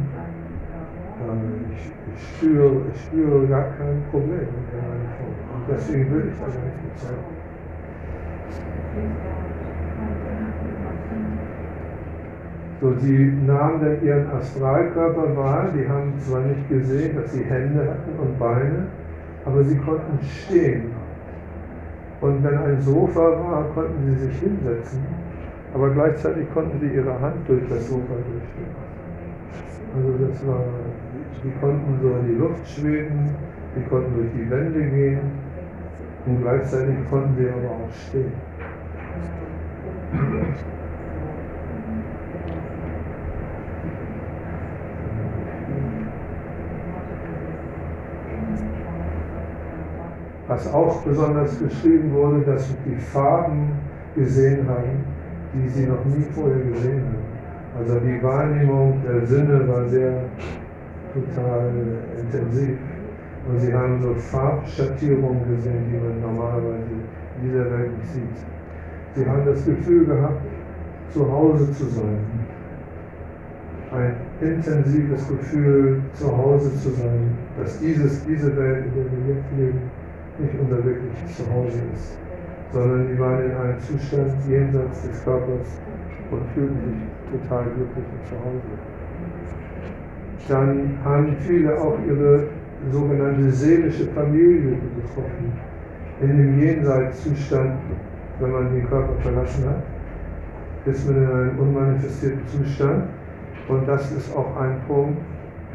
[1.27, 5.35] äh, ich, ich, spüre, ich spüre gar kein Problem in meiner Form.
[5.55, 7.39] Und deswegen will ich da gar nicht mehr zeigen.
[12.81, 17.81] So, sie nahmen dann ihren Astralkörper wahr, die haben zwar nicht gesehen, dass sie Hände
[17.81, 18.87] hatten und Beine,
[19.45, 20.93] aber sie konnten stehen.
[22.21, 25.01] Und wenn ein Sofa war, konnten sie sich hinsetzen,
[25.75, 28.89] aber gleichzeitig konnten sie ihre Hand durch das Sofa durchführen.
[29.97, 30.65] Also das war,
[31.43, 33.31] sie konnten so in die Luft schweben,
[33.75, 35.21] sie konnten durch die Wände gehen
[36.27, 38.33] und gleichzeitig konnten sie aber auch stehen.
[50.49, 53.73] Was auch besonders beschrieben wurde, dass sie die Farben
[54.17, 55.05] gesehen haben,
[55.55, 57.29] die sie noch nie vorher gesehen haben.
[57.79, 60.25] Also die Wahrnehmung der Sinne war sehr
[61.13, 61.71] total
[62.19, 62.79] intensiv.
[63.49, 66.85] Und sie haben so Farbschattierungen gesehen, die man normalerweise
[67.41, 68.37] in dieser Welt nicht sieht.
[69.15, 70.43] Sie haben das Gefühl gehabt,
[71.11, 72.19] zu Hause zu sein.
[73.93, 79.47] Ein intensives Gefühl, zu Hause zu sein, dass dieses, diese Welt, in der wir jetzt
[79.57, 79.81] leben,
[80.39, 82.19] nicht unser wirkliches Zuhause ist,
[82.73, 85.81] sondern die waren in einem Zustand jenseits des Körpers
[86.31, 88.75] und fühlten sich total glücklich zu Hause.
[90.49, 92.45] Dann haben viele auch ihre
[92.91, 95.53] sogenannte seelische Familie getroffen,
[96.21, 97.75] in dem Jenseitszustand,
[98.41, 99.83] wenn man den Körper verlassen hat,
[100.87, 103.05] ist man in einem unmanifestierten Zustand.
[103.69, 105.19] Und das ist auch ein Punkt,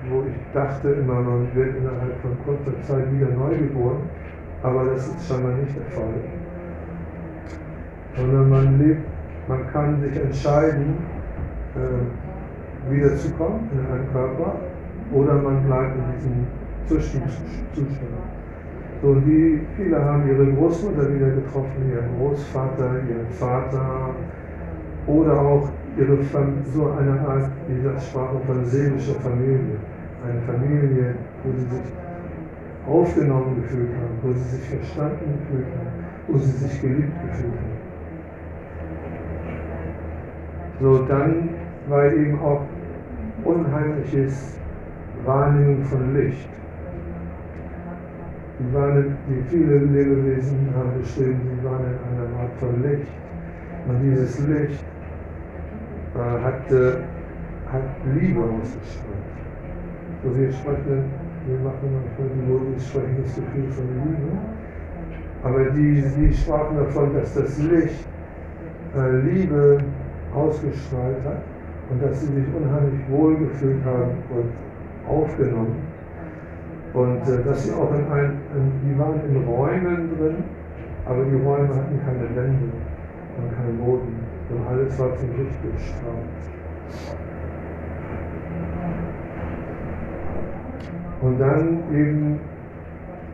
[0.10, 4.02] wo ich dachte immer, man wird innerhalb von kurzer Zeit wieder neu geboren
[4.64, 6.14] aber das ist scheinbar nicht der Fall.
[8.16, 9.02] Sondern man lebt,
[9.48, 10.96] man kann sich entscheiden,
[11.76, 14.56] äh, wiederzukommen in einen Körper
[15.12, 16.48] oder man bleibt in diesem
[16.88, 18.00] Zwischenzustand.
[19.02, 24.12] So, die, viele haben ihre Großmutter wieder getroffen, ihren Großvater, ihren Vater
[25.08, 25.68] oder auch
[25.98, 26.18] ihre
[26.74, 29.78] so eine Art, dieser Sprache von seelischer Familie.
[30.26, 31.94] Eine Familie, wo sie sich
[32.88, 35.90] aufgenommen gefühlt haben, wo sie sich verstanden gefühlt haben,
[36.28, 37.74] wo sie sich geliebt gefühlt haben.
[40.82, 41.50] So, dann
[41.88, 42.62] war eben auch
[43.44, 44.58] unheimliches
[45.26, 46.50] Wahrnehmung von Licht.
[48.60, 53.12] Die, waren, die viele Lebewesen haben beschrieben, sie waren in einer Art von Licht.
[53.88, 54.84] Und dieses Licht
[56.16, 57.02] äh, hat, äh,
[57.72, 57.84] hat
[58.20, 59.14] Liebe ausgestrahlt.
[60.24, 64.32] So wir sprechen wir machen manchmal die Modus sprechen das Gefühl von Liebe.
[65.44, 68.06] Aber die, die sprachen davon, dass das Licht
[68.96, 69.80] äh, Liebe
[70.34, 71.44] ausgestrahlt hat
[71.90, 74.52] und dass sie sich unheimlich wohlgefühlt haben und
[75.08, 75.76] aufgenommen.
[76.94, 80.44] Und äh, dass sie auch in ein, in, die waren in Räumen drin,
[81.06, 82.72] aber die Räume hatten keine Wände
[83.38, 84.16] und keinen Boden
[84.50, 87.23] und alles war zum Licht gestrahlt.
[91.24, 92.40] Und dann eben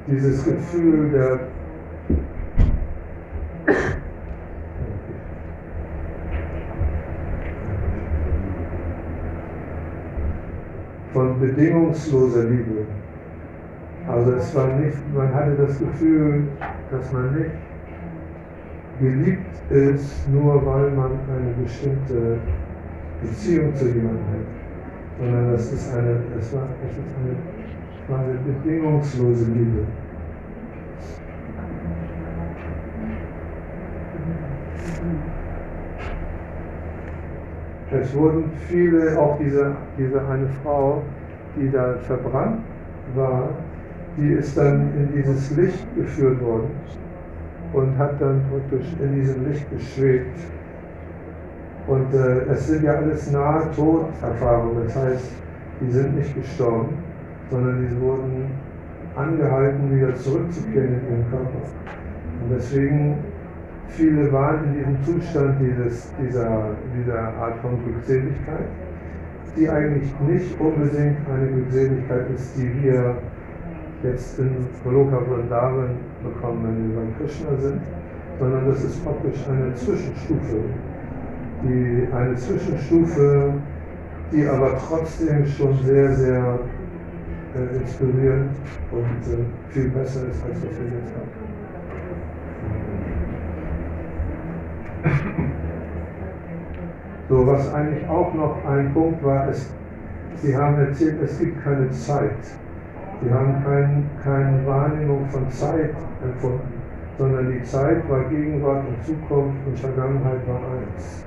[0.06, 1.40] dieses Gefühl der
[11.14, 12.86] von bedingungsloser Liebe.
[14.08, 16.44] Also es war nicht, man hatte das Gefühl,
[16.92, 17.52] dass man nicht
[19.00, 22.38] geliebt ist, nur weil man eine bestimmte
[23.22, 27.59] Beziehung zu jemandem hat, sondern das ist eine, es war, es ist eine,
[28.10, 29.86] es war eine bedingungslose Liebe.
[37.92, 41.02] Es wurden viele, auch diese, diese eine Frau,
[41.56, 42.62] die da verbrannt
[43.16, 43.50] war,
[44.18, 46.70] die ist dann in dieses Licht geführt worden
[47.74, 50.40] und hat dann praktisch in diesem Licht geschwebt.
[51.88, 55.32] Und äh, es sind ja alles Nahtoderfahrungen, das heißt,
[55.82, 57.09] die sind nicht gestorben,
[57.50, 58.52] sondern die wurden
[59.16, 61.62] angehalten, wieder zurückzukehren in ihren Körper.
[62.44, 63.16] Und deswegen,
[63.88, 68.68] viele waren in diesem Zustand dieses, dieser, dieser Art von Glückseligkeit,
[69.58, 73.16] die eigentlich nicht unbedingt eine Glückseligkeit ist, die wir
[74.04, 74.52] jetzt in
[74.84, 75.90] Goloka Vrindavan
[76.24, 77.82] bekommen, wenn wir bei Krishna sind,
[78.40, 80.62] sondern das ist praktisch eine Zwischenstufe.
[81.64, 83.54] Die, eine Zwischenstufe,
[84.32, 86.60] die aber trotzdem schon sehr, sehr
[87.56, 88.52] äh, inspirierend
[88.92, 91.40] und äh, viel besser ist, als was wir jetzt haben.
[97.30, 99.72] So, was eigentlich auch noch ein Punkt war, ist,
[100.42, 102.38] Sie haben erzählt, es gibt keine Zeit.
[103.22, 105.94] Sie haben kein, keine Wahrnehmung von Zeit
[106.24, 106.74] empfunden,
[107.18, 111.26] sondern die Zeit war Gegenwart und Zukunft und Vergangenheit war eins.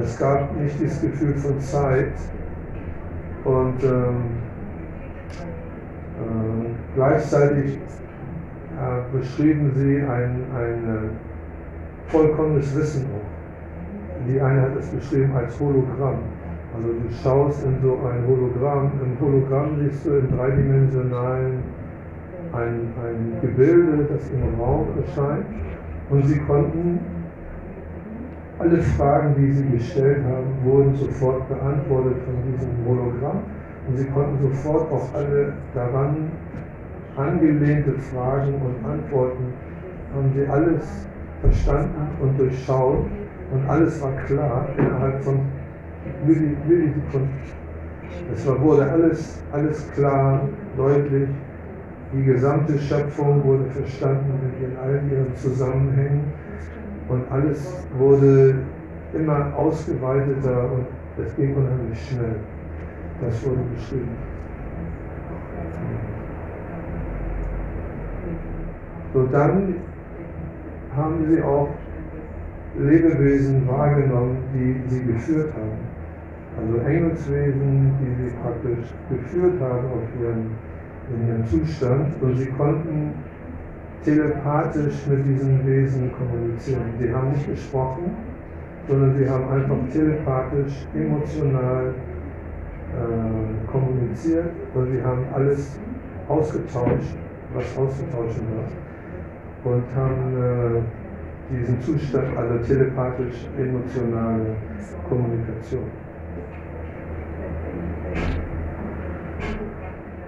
[0.00, 2.12] Es gab nicht das Gefühl von Zeit
[3.44, 4.53] und ähm, äh,
[6.94, 14.28] gleichzeitig äh, beschrieben sie ein, ein äh, vollkommenes Wissen auch.
[14.28, 16.18] Die eine hat es beschrieben als Hologramm.
[16.74, 21.62] Also du schaust in so ein Hologramm, im Hologramm siehst du im dreidimensionalen
[22.52, 25.46] ein, ein Gebilde, das im Raum erscheint
[26.10, 26.98] und sie konnten
[28.58, 33.40] alle Fragen, die sie gestellt haben, wurden sofort beantwortet von diesem Hologramm
[33.86, 36.30] und sie konnten sofort auf alle daran
[37.16, 39.52] angelehnte Fragen und Antworten,
[40.14, 41.06] haben sie alles
[41.40, 43.06] verstanden und durchschaut
[43.52, 45.40] und alles war klar innerhalb von
[46.26, 47.30] Millisekunden.
[48.32, 50.40] Es wurde alles, alles klar,
[50.76, 51.28] deutlich.
[52.12, 56.32] Die gesamte Schöpfung wurde verstanden in all ihren Zusammenhängen
[57.08, 58.54] und alles wurde
[59.12, 60.86] immer ausgeweiteter und
[61.24, 62.36] es ging unheimlich schnell.
[63.20, 64.16] Das wurde beschrieben.
[69.12, 69.76] So dann
[70.96, 71.68] haben sie auch
[72.78, 75.78] Lebewesen wahrgenommen, die sie geführt haben.
[76.58, 80.50] Also Engelswesen, die sie praktisch geführt haben auf ihren,
[81.12, 83.12] in ihrem Zustand und sie konnten
[84.04, 86.92] telepathisch mit diesen Wesen kommunizieren.
[86.98, 88.10] Sie haben nicht gesprochen,
[88.88, 91.94] sondern sie haben einfach telepathisch, emotional
[92.94, 95.78] äh, kommuniziert und sie haben alles
[96.28, 97.16] ausgetauscht,
[97.54, 99.72] was auszutauschen war.
[99.72, 104.56] Und haben äh, diesen Zustand, also telepathisch-emotionale
[105.08, 105.84] Kommunikation.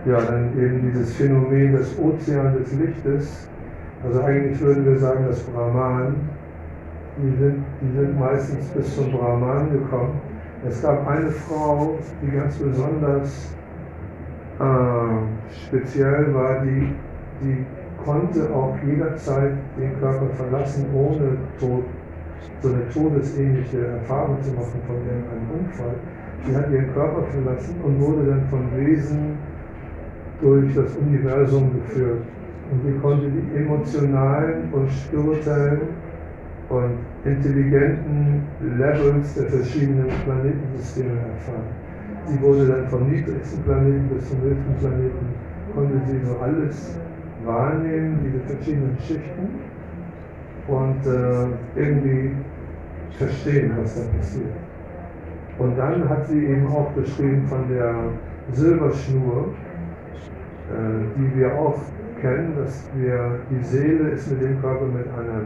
[0.06, 3.48] Ja, dann eben dieses Phänomen des Ozean des Lichtes.
[4.04, 6.14] Also eigentlich würden wir sagen, das Brahman,
[7.16, 10.20] die sind, die sind meistens bis zum Brahman gekommen.
[10.64, 13.54] Es gab eine Frau, die ganz besonders
[14.58, 16.94] äh, speziell war, die,
[17.42, 17.66] die
[18.04, 21.84] konnte auch jederzeit den Körper verlassen, ohne Tod,
[22.62, 25.94] so eine todesähnliche Erfahrung zu machen von irgendeinem Unfall.
[26.46, 29.36] Sie hat ihren Körper verlassen und wurde dann von Wesen
[30.40, 32.22] durch das Universum geführt.
[32.70, 35.80] Und sie konnte die emotionalen und spirituellen
[36.68, 38.42] und intelligenten
[38.78, 41.68] Levels der verschiedenen Planetensysteme erfahren.
[42.26, 45.26] Sie wurde dann vom niedrigsten Planeten bis zum höchsten Planeten,
[45.74, 46.98] konnte sie so alles
[47.44, 49.48] wahrnehmen, diese verschiedenen Schichten
[50.66, 52.32] und äh, irgendwie
[53.16, 54.52] verstehen, was da passiert.
[55.58, 57.94] Und dann hat sie eben auch beschrieben von der
[58.52, 59.54] Silberschnur,
[60.70, 61.78] äh, die wir auch
[62.20, 65.42] kennen, dass wir, die Seele ist mit dem Körper mit einer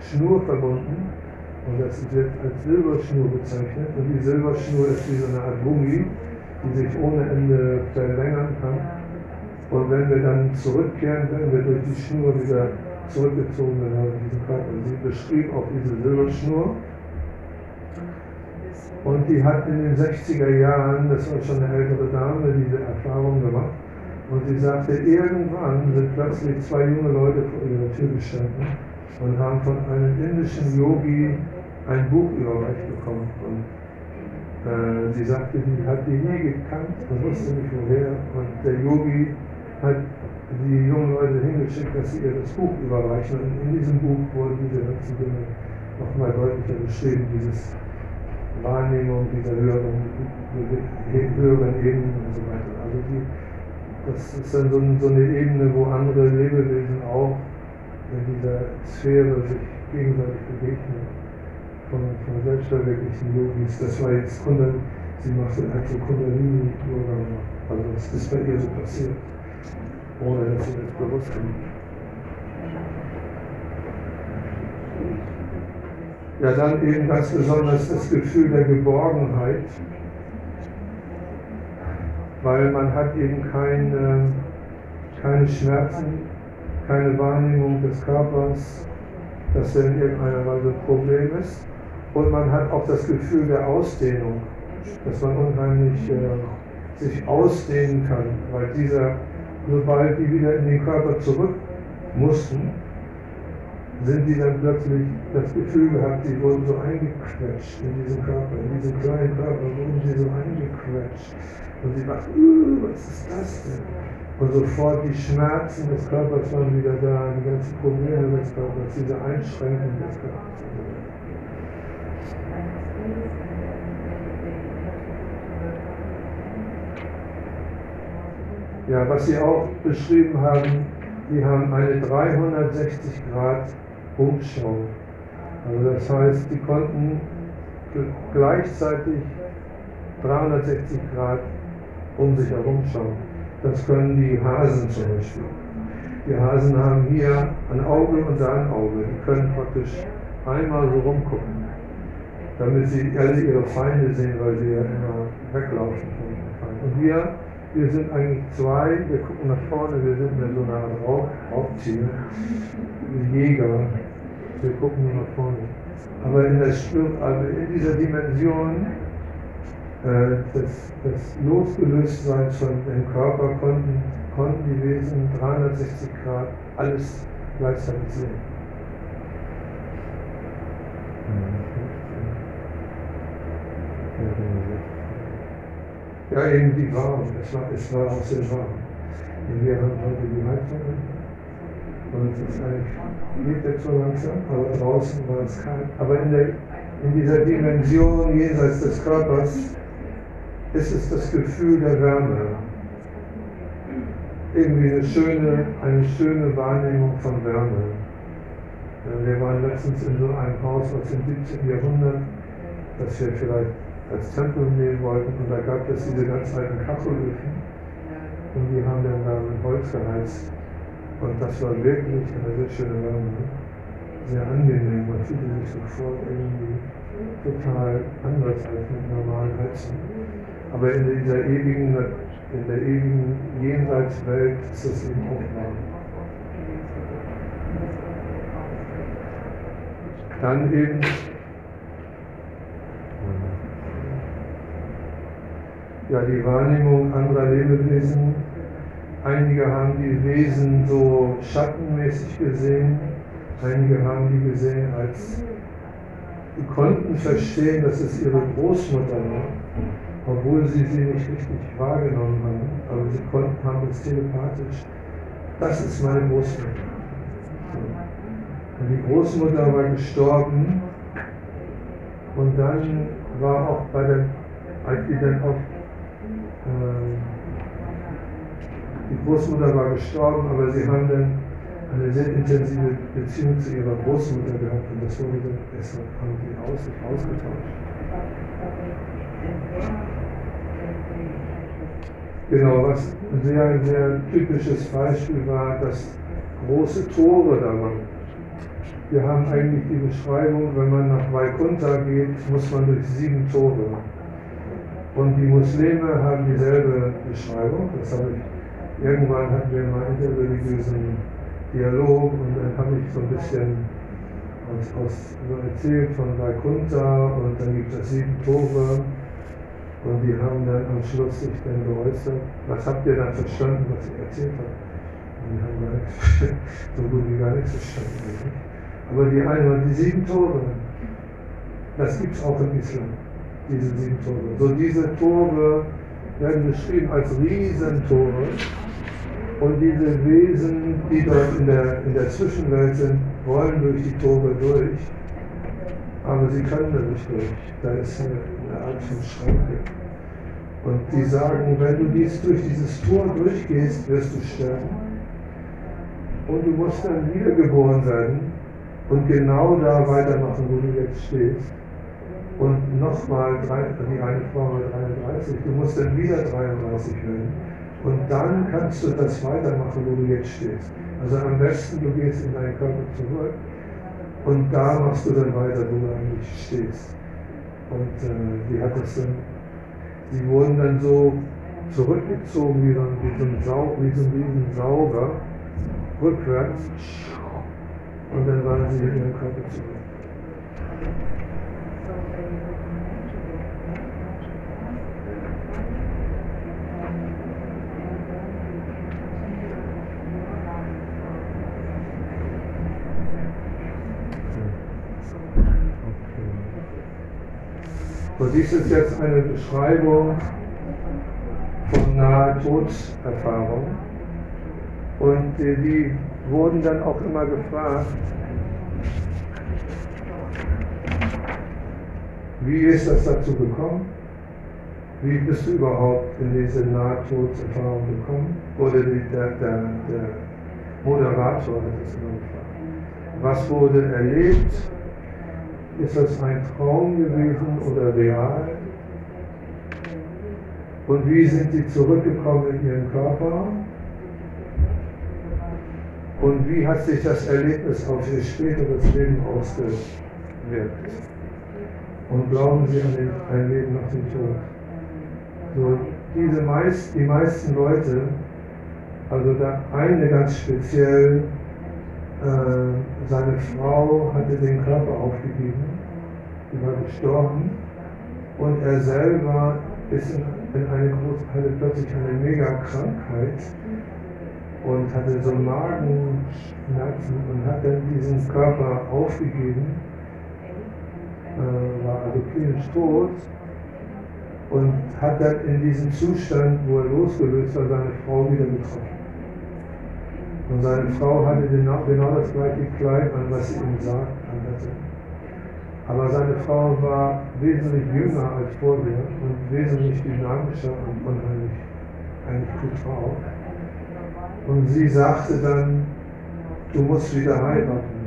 [0.00, 1.08] Schnur verbunden.
[1.66, 3.88] Und das wird als Silberschnur bezeichnet.
[3.96, 6.06] Und die Silberschnur ist wie so eine Art Gummi,
[6.64, 8.80] die sich ohne Ende verlängern kann.
[9.70, 12.68] Und wenn wir dann zurückkehren, werden wir durch die Schnur wieder
[13.08, 14.64] zurückgezogen in diesen Körper.
[14.86, 16.76] Sie beschrieb auch diese Silberschnur.
[19.04, 23.40] Und die hat in den 60er Jahren, das war schon eine ältere Dame, diese Erfahrung
[23.40, 23.72] gemacht.
[24.30, 28.66] Und sie sagte, irgendwann sind plötzlich zwei junge Leute vor ihrer Tür gestanden
[29.20, 31.34] und haben von einem indischen Yogi
[31.88, 33.28] ein Buch überreicht bekommen.
[33.44, 33.64] Und
[34.70, 38.12] äh, sie sagte, sie hat die nie gekannt und wusste nicht woher.
[38.34, 39.34] Und der Yogi
[39.82, 39.96] hat
[40.64, 43.40] die jungen Leute hingeschickt, dass sie ihr das Buch überreichen.
[43.40, 45.46] Und in diesem Buch wurden diese ganzen Dinge
[45.98, 47.74] nochmal deutlicher beschrieben, dieses
[48.62, 50.00] Wahrnehmung dieser höheren,
[51.14, 52.72] höheren Ebenen und so weiter.
[52.84, 53.22] Also die,
[54.06, 57.36] das ist dann so, so eine Ebene, wo andere Lebewesen auch
[58.12, 59.58] in dieser Sphäre sich
[59.92, 61.20] gegenseitig begegnen.
[61.90, 63.80] Von, von selbstverwirklichen Yogis.
[63.80, 64.78] Das war jetzt Kundalini,
[65.20, 67.16] sie machte also Kundalini-Yoga.
[67.68, 69.16] Also das ist bei ihr so passiert,
[70.24, 71.40] ohne dass sie das bewusst hat.
[76.40, 79.64] Ja, dann eben ganz besonders das Gefühl der Geborgenheit,
[82.42, 84.32] weil man hat eben keine,
[85.20, 86.29] keine Schmerzen,
[86.90, 88.84] keine Wahrnehmung des Körpers,
[89.54, 91.64] dass er in irgendeiner Weise ein Problem ist.
[92.14, 94.42] Und man hat auch das Gefühl der Ausdehnung,
[95.04, 99.14] dass man unheimlich äh, sich ausdehnen kann, weil dieser,
[99.70, 101.54] sobald die wieder in den Körper zurück
[102.16, 102.72] mussten,
[104.02, 108.80] sind die dann plötzlich das Gefühl gehabt, sie wurden so eingequetscht in diesen Körper, in
[108.80, 111.36] diesen kleinen Körper wurden sie so eingequetscht.
[111.84, 114.09] Und sie dachten, uh, was ist das denn?
[114.40, 119.14] Und sofort die Schmerzen des Körpers waren wieder da, die ganzen Probleme des Körpers, diese
[119.14, 120.60] Einschränkungen des Körpers.
[128.88, 130.86] Ja, was Sie auch beschrieben haben,
[131.30, 133.70] die haben eine 360 Grad
[134.16, 134.76] Umschau.
[135.68, 137.20] Also das heißt, die konnten
[138.32, 139.20] gleichzeitig
[140.22, 141.40] 360 Grad
[142.16, 143.29] um sich herum schauen.
[143.62, 145.42] Das können die Hasen zum Beispiel.
[146.26, 149.04] Die Hasen haben hier ein Auge und da ein Auge.
[149.04, 149.92] Die können praktisch
[150.46, 151.64] einmal so rumgucken,
[152.58, 156.84] damit sie alle ihre Feinde sehen, weil sie ja immer weglaufen von den Feinden.
[156.84, 157.34] Und wir,
[157.74, 162.08] wir sind eigentlich zwei, wir gucken nach vorne, wir sind mehr so Art Raub, Raubtier,
[163.32, 163.80] Jäger.
[164.62, 165.56] Wir gucken nur nach vorne.
[166.24, 168.86] Aber in, der, also in dieser Dimension
[170.04, 174.02] äh, des, des Losgelöstseins von dem Körper konnten,
[174.34, 177.26] konnten die Wesen 360 Grad alles
[177.58, 178.50] gleichzeitig sehen.
[186.30, 187.22] Ja, irgendwie warm.
[187.42, 188.80] Es war, es war sehr warm.
[189.48, 190.80] Und wir haben heute die Heizung
[192.12, 195.86] und es ist eigentlich, geht jetzt so langsam, aber draußen war es kalt.
[195.98, 196.48] Aber in, der,
[197.04, 199.76] in dieser Dimension jenseits des Körpers
[200.74, 202.46] ist es das Gefühl der Wärme.
[204.54, 207.82] Irgendwie eine schöne, eine schöne Wahrnehmung von Wärme.
[209.24, 211.68] Wir waren letztens in so einem Haus aus dem 17.
[211.68, 212.22] Jahrhundert,
[212.98, 213.70] das wir vielleicht
[214.12, 217.50] als Tempel nehmen wollten und da gab es diese ganz alten Kachelöfen
[218.54, 220.50] und die haben dann da mit Holz geheizt
[221.20, 223.30] und das war wirklich eine sehr schöne Wärme,
[224.26, 226.74] sehr angenehm, man fühlte sich sofort irgendwie
[227.44, 229.94] total anders als mit normalen Heizen.
[230.72, 231.96] Aber in dieser ewigen,
[232.52, 235.76] in der ewigen Jenseitswelt ist das eben auch warm.
[240.40, 241.00] Dann eben
[246.10, 248.34] ja, die Wahrnehmung anderer Lebewesen.
[249.22, 252.98] Einige haben die Wesen so schattenmäßig gesehen,
[253.62, 255.42] einige haben die gesehen als,
[256.56, 259.59] die konnten verstehen, dass es ihre Großmutter war,
[260.30, 262.60] obwohl sie sie nicht richtig wahrgenommen haben,
[262.90, 264.84] aber sie konnten, haben es telepathisch,
[265.58, 266.70] das ist meine Großmutter.
[268.80, 270.82] Und die Großmutter war gestorben
[272.36, 273.08] und dann
[273.40, 274.24] war auch bei der,
[274.86, 275.56] als sie dann auch
[276.66, 277.16] ähm,
[279.10, 281.38] die Großmutter war gestorben, aber sie haben dann
[281.92, 286.54] eine sehr intensive Beziehung zu ihrer Großmutter gehabt und das wurde dann deshalb haben die
[286.62, 286.80] aus,
[287.12, 287.80] ausgetauscht.
[292.50, 296.08] Genau, was ein sehr, sehr typisches Beispiel war, dass
[296.66, 298.00] große Tore da waren.
[299.12, 303.98] Wir haben eigentlich die Beschreibung, wenn man nach Vaikunta geht, muss man durch sieben Tore.
[305.14, 307.88] Und die Muslime haben dieselbe Beschreibung.
[308.00, 311.16] Das habe ich, irgendwann hatten wir mal interreligiösen
[311.72, 313.76] Dialog und dann habe ich so ein bisschen
[314.66, 315.36] aus, aus,
[315.72, 319.04] erzählt von Vaikunta und dann gibt es sieben Tore
[320.04, 324.06] Und die haben dann am Schluss sich dann geäußert, was habt ihr dann verstanden, was
[324.06, 324.72] ich erzählt habe?
[325.44, 326.40] Und die haben nichts,
[326.96, 328.16] so gut wie gar nichts verstanden.
[328.24, 328.70] eigentlich.
[329.12, 330.60] Aber die einen, die sieben Tore,
[331.98, 333.08] das gibt es auch im Islam,
[333.68, 334.56] diese sieben Tore.
[334.58, 335.84] So diese Tore
[336.38, 338.48] werden beschrieben als Riesentore.
[339.60, 344.54] Und diese Wesen, die dort in der, in der Zwischenwelt sind, wollen durch die Tore
[344.58, 344.98] durch.
[346.24, 347.44] Aber sie können da nicht durch.
[347.82, 348.30] Da ist eine,
[348.70, 349.78] eine Art von Schranke.
[350.84, 354.88] Und die sagen, wenn du dies, durch dieses Tor durchgehst, wirst du sterben.
[356.48, 358.40] Und du musst dann wiedergeboren werden
[359.10, 361.70] und genau da weitermachen, wo du jetzt stehst.
[362.58, 364.80] Und nochmal, die eine Frau war
[365.24, 367.52] 33, du musst dann wieder 33 werden.
[368.02, 370.90] Und dann kannst du das weitermachen, wo du jetzt stehst.
[371.22, 373.52] Also am besten, du gehst in deinen Körper zurück
[374.46, 377.14] und da machst du dann weiter, wo du eigentlich stehst.
[377.90, 378.34] Und äh,
[378.70, 379.34] die hat das dann,
[380.32, 381.32] die wurden dann so
[381.92, 385.30] zurückgezogen wie so, ein- wie so ein Sau, wie so ein Riesensauger,
[386.22, 386.82] rückwärts.
[388.32, 389.99] Und dann waren sie in ihrem Körper zurück.
[408.52, 410.34] Dies ist jetzt eine Beschreibung
[411.92, 413.84] von Nahe-Todserfahrung.
[415.20, 416.12] Und äh, die
[416.50, 418.06] wurden dann auch immer gefragt,
[422.62, 424.06] wie ist das dazu gekommen?
[425.22, 428.56] Wie bist du überhaupt in diese Nahtoderfahrung gekommen?
[428.78, 430.28] Oder die, der, der, der
[431.04, 432.60] Moderator hat es immer gefragt.
[433.42, 434.89] Was wurde erlebt?
[436.04, 438.68] Ist das ein Traum gewesen oder real?
[441.06, 443.68] Und wie sind sie zurückgekommen in ihren Körper?
[446.40, 451.10] Und wie hat sich das Erlebnis auf ihr späteres Leben ausgewirkt?
[452.30, 454.56] Und glauben Sie an den, ein Leben nach dem Tod?
[455.76, 455.98] So,
[456.34, 458.22] diese meist, die meisten Leute,
[459.30, 461.59] also der eine ganz speziell, äh,
[463.28, 465.84] seine Frau hatte den Körper aufgegeben,
[466.72, 467.70] sie war gestorben
[468.58, 469.78] und er selber
[470.10, 470.38] ist
[470.74, 473.60] in eine große, hatte plötzlich eine Mega-Krankheit
[474.84, 479.86] und hatte so Magenschmerzen und hat dann diesen Körper aufgegeben,
[481.58, 483.30] äh, war also klinisch tot
[484.70, 489.19] und hat dann in diesem Zustand, wo er losgelöst war, seine Frau wieder getroffen.
[490.70, 494.90] Und seine Frau hatte genau, genau das gleiche Kleid an, was sie ihm sagt, anhatte.
[496.06, 501.72] Aber seine Frau war wesentlich jünger als vorher und wesentlich dynamischer und unheimlich,
[502.48, 503.36] eigentlich gut Frau.
[504.68, 506.06] Und sie sagte dann,
[506.92, 508.20] du musst wieder heiraten.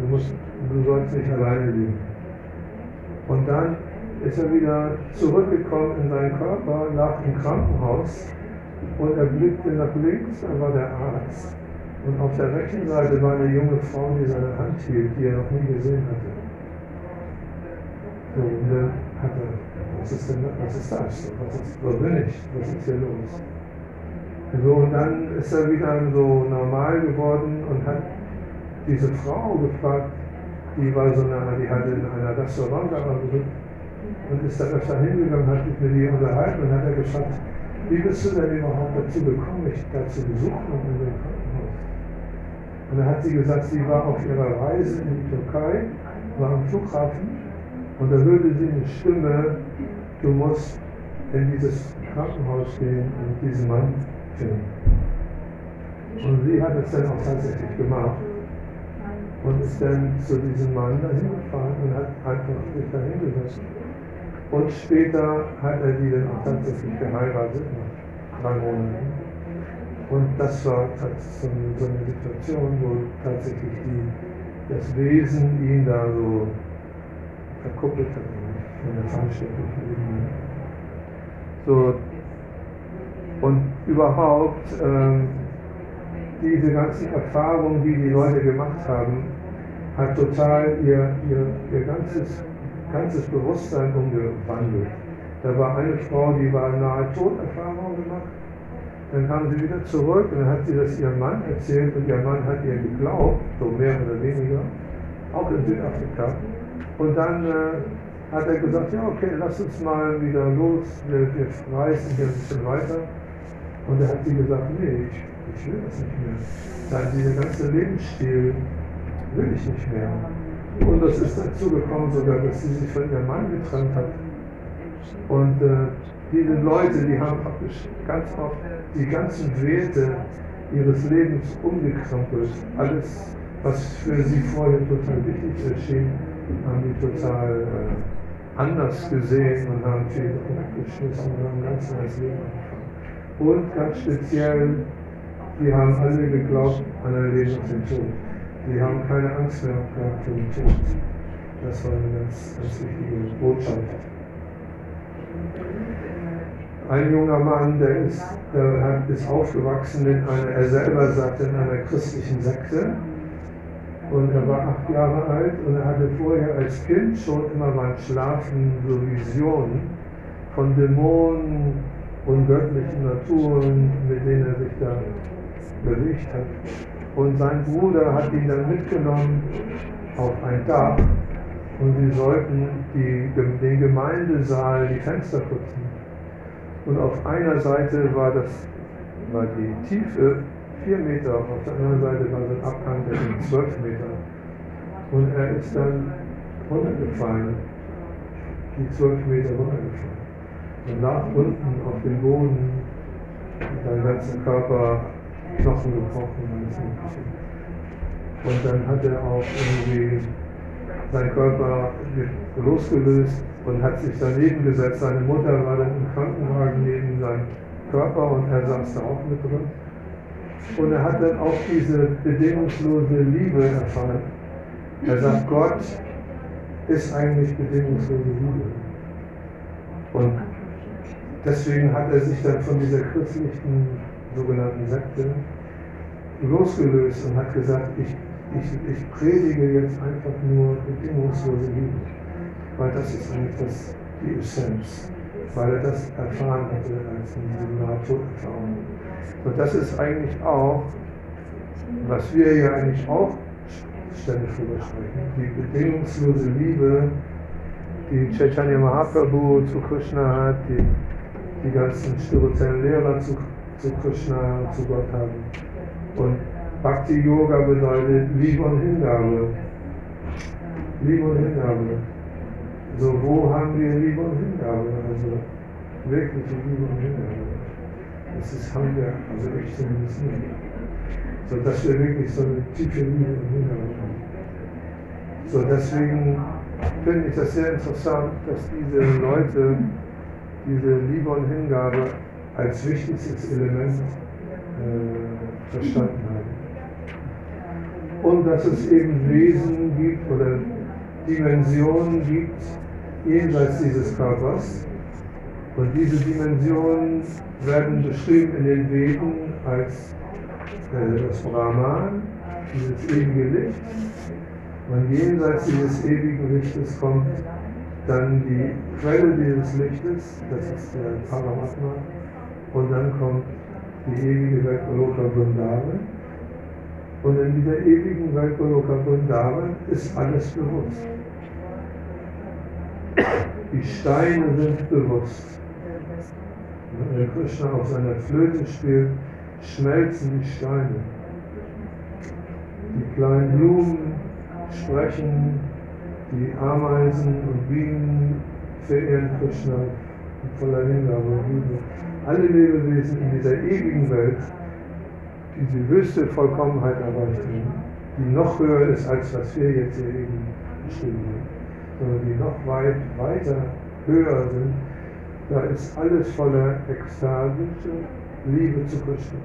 [0.00, 0.32] Du, musst,
[0.72, 1.98] du sollst nicht alleine leben.
[3.28, 3.76] Und dann
[4.24, 8.26] ist er wieder zurückgekommen in seinen Körper, lag im Krankenhaus
[8.98, 11.57] und er blickte nach links, da war der Arzt.
[12.08, 15.36] Und auf der rechten Seite war eine junge Frau, die seine Hand hielt, die er
[15.36, 16.32] noch nie gesehen hatte.
[18.34, 21.32] So, und dann hat er, was ist denn was ist das?
[21.44, 22.34] Was ist, wo bin ich?
[22.58, 23.42] Was ist hier los?
[24.64, 28.02] So, und dann ist er wieder so normal geworden und hat
[28.86, 30.08] diese Frau gefragt,
[30.78, 33.44] die war so eine, die hatte in einer Restaurant gearbeitet
[34.30, 37.34] und ist da öfter hingegangen, hat sich mit ihr unterhalten und hat er gefragt,
[37.90, 41.37] wie bist du denn überhaupt dazu gekommen, mich da zu besuchen Krankenhaus?
[42.90, 45.84] Und dann hat sie gesagt, sie war auf ihrer Reise in die Türkei,
[46.38, 47.28] war am Flughafen
[47.98, 49.56] und da hörte sie eine Stimme,
[50.22, 50.78] du musst
[51.32, 53.92] in dieses Krankenhaus gehen und diesen Mann
[54.36, 54.64] finden.
[56.16, 58.16] Und sie hat es dann auch tatsächlich gemacht
[59.44, 63.60] und ist dann zu diesem Mann dahin gefahren und hat einfach sich dahin gesetzt.
[64.50, 67.62] Und später hat er die dann auch tatsächlich geheiratet,
[68.32, 69.17] nach drei Monaten.
[70.10, 70.88] Und das war eine,
[71.78, 76.46] so eine Situation, wo tatsächlich die, das Wesen ihn da so
[77.62, 78.22] verkuppelt hat
[78.82, 80.28] von der feinstofflichen Ebene.
[81.66, 81.94] So,
[83.40, 85.28] und überhaupt, ähm,
[86.42, 89.24] diese ganzen Erfahrungen, die die Leute gemacht haben,
[89.96, 92.42] hat total ihr, ihr, ihr ganzes,
[92.92, 94.88] ganzes Bewusstsein umgewandelt.
[95.42, 98.37] Da war eine Frau, die war nahe Toderfahrung gemacht.
[99.12, 102.18] Dann kam sie wieder zurück und dann hat sie das ihrem Mann erzählt und ihr
[102.18, 104.60] Mann hat ihr geglaubt, so mehr oder weniger,
[105.32, 106.34] auch in Südafrika.
[106.98, 111.46] Und dann äh, hat er gesagt, ja okay, lass uns mal wieder los, wir, wir
[111.78, 112.98] reisen hier ein bisschen weiter.
[113.88, 116.36] Und er hat sie gesagt, nee, ich, ich will das nicht mehr.
[116.90, 118.54] Nein, dieser ganze Lebensstil
[119.34, 120.10] will ich nicht mehr.
[120.86, 124.12] Und es ist dazu gekommen sogar, dass sie sich von ihrem Mann getrennt hat.
[125.28, 125.88] Und äh,
[126.30, 128.56] diese Leute, die haben praktisch ganz oft
[128.94, 130.16] die ganzen Werte
[130.72, 132.50] ihres Lebens umgekrempelt.
[132.76, 136.10] Alles, was für sie vorher total wichtig erschien,
[136.66, 142.38] haben die total äh, anders gesehen und haben viel weggeschmissen und haben ganz neues Leben
[142.38, 142.88] angefangen.
[143.38, 144.74] Und ganz speziell,
[145.60, 148.06] die haben alle geglaubt an ein Leben nach dem Tod.
[148.70, 150.74] Die haben keine Angst mehr gehabt vor dem Tod.
[151.64, 153.78] Das war eine ganz, ganz wichtige Botschaft.
[156.88, 158.24] Ein junger Mann, der ist,
[158.54, 162.92] der hat, ist aufgewachsen in einer, er selber sagte, in einer christlichen Sekte.
[164.10, 167.92] Und er war acht Jahre alt und er hatte vorher als Kind schon immer beim
[167.98, 169.82] Schlafen so Visionen
[170.54, 171.74] von Dämonen
[172.24, 174.96] und göttlichen Naturen, mit denen er sich da
[175.84, 176.46] bewegt hat.
[177.16, 179.42] Und sein Bruder hat ihn dann mitgenommen
[180.16, 180.96] auf ein Dach
[181.80, 183.30] und sie sollten die,
[183.60, 185.87] den Gemeindesaal, die Fenster putzen.
[186.88, 188.66] Und auf einer Seite war, das,
[189.30, 190.38] war die Tiefe
[190.84, 194.08] vier Meter, auf der anderen Seite war so ein Abhang, der ging zwölf Meter.
[195.12, 196.10] Und er ist dann
[196.70, 197.56] runtergefallen,
[198.78, 200.16] die zwölf Meter runtergefallen.
[200.86, 202.70] Und lag unten auf dem Boden,
[203.84, 205.00] sein ganzer Körper,
[205.58, 207.20] Knochen gebrochen, alles Mögliche.
[208.44, 210.20] Und dann hat er auch irgendwie
[211.12, 211.90] seinen Körper
[212.56, 215.00] losgelöst und hat sich daneben gesetzt.
[215.00, 217.46] Seine Mutter war dann im Krankenwagen neben seinem
[217.90, 219.68] Körper und er saß da auch mit drin.
[220.76, 224.20] Und er hat dann auch diese bedingungslose Liebe erfahren.
[225.06, 225.80] Er sagt, Gott
[226.88, 228.68] ist eigentlich bedingungslose Liebe.
[230.12, 230.32] Und
[231.44, 233.86] deswegen hat er sich dann von dieser christlichen
[234.34, 235.30] sogenannten Sekte
[236.42, 238.14] losgelöst und hat gesagt, ich,
[238.60, 242.18] ich, ich predige jetzt einfach nur bedingungslose Liebe.
[242.78, 245.10] Weil das ist eigentlich das, die Essenz.
[245.54, 247.36] Weil er das erfahren hatte als
[247.80, 248.78] Nahtoderfahrung.
[249.44, 250.84] Und das ist eigentlich auch,
[252.06, 253.32] was wir ja eigentlich auch
[254.22, 257.10] ständig drüber sprechen, die bedingungslose Liebe,
[258.10, 260.84] die Chaitanya Mahaprabhu zu Krishna hat, die
[261.64, 263.36] die ganzen spirituellen Lehrer zu,
[263.78, 265.30] zu Krishna zu Gott haben.
[266.16, 266.36] Und
[266.82, 269.48] Bhakti Yoga bedeutet Liebe und Hingabe.
[271.02, 271.98] Liebe und Hingabe.
[272.98, 274.88] So, wo haben wir Liebe und Hingabe?
[275.08, 275.38] Also
[276.10, 277.46] wirkliche Liebe und Hingabe.
[278.40, 280.42] Das ist, haben wir, also ich zumindest nicht.
[281.48, 284.18] So, dass wir wirklich so eine tiefe Liebe und Hingabe haben.
[285.46, 286.38] So, deswegen
[287.04, 289.78] finde ich das sehr interessant, dass diese Leute
[290.66, 292.10] diese Liebe und Hingabe
[292.56, 296.48] als wichtigstes Element äh, verstanden haben.
[298.24, 300.58] Und dass es eben Wesen gibt oder
[301.28, 302.62] Dimensionen gibt
[303.28, 304.84] jenseits dieses Körpers.
[305.76, 307.22] Und diese Dimensionen
[307.64, 309.32] werden beschrieben in den Veden
[309.66, 310.14] als
[310.92, 312.22] äh, das Brahman,
[312.74, 313.78] dieses ewige Licht.
[314.90, 317.26] Und jenseits dieses ewigen Lichtes kommt
[318.06, 318.70] dann die
[319.00, 321.94] Quelle dieses Lichtes, das ist der Paramatma,
[322.72, 323.44] und dann kommt
[324.06, 326.00] die ewige Welt Goloka Vrindavan.
[327.22, 331.17] Und in dieser ewigen Welt Goloka Vrindavan ist alles bewusst.
[333.72, 335.58] Die Steine sind bewusst.
[337.12, 339.10] Wenn Krishna auf seiner Flöte spielt,
[339.60, 340.96] schmelzen die Steine.
[342.96, 343.98] Die kleinen Blumen
[344.72, 345.60] sprechen,
[346.32, 348.40] die Ameisen und Bienen
[348.86, 349.74] verehren Krishna
[350.58, 351.78] voller Hingabe und Liebe.
[352.26, 354.38] Alle Lebewesen in dieser ewigen Welt,
[355.56, 357.84] die die höchste Vollkommenheit erreicht haben,
[358.18, 360.58] die noch höher ist, als was wir jetzt hier eben
[360.90, 361.37] sondern
[362.00, 363.56] die noch weit weiter
[364.06, 364.74] höher sind,
[365.50, 368.04] da ist alles voller ekstatische
[368.46, 369.38] Liebe zu Krishna.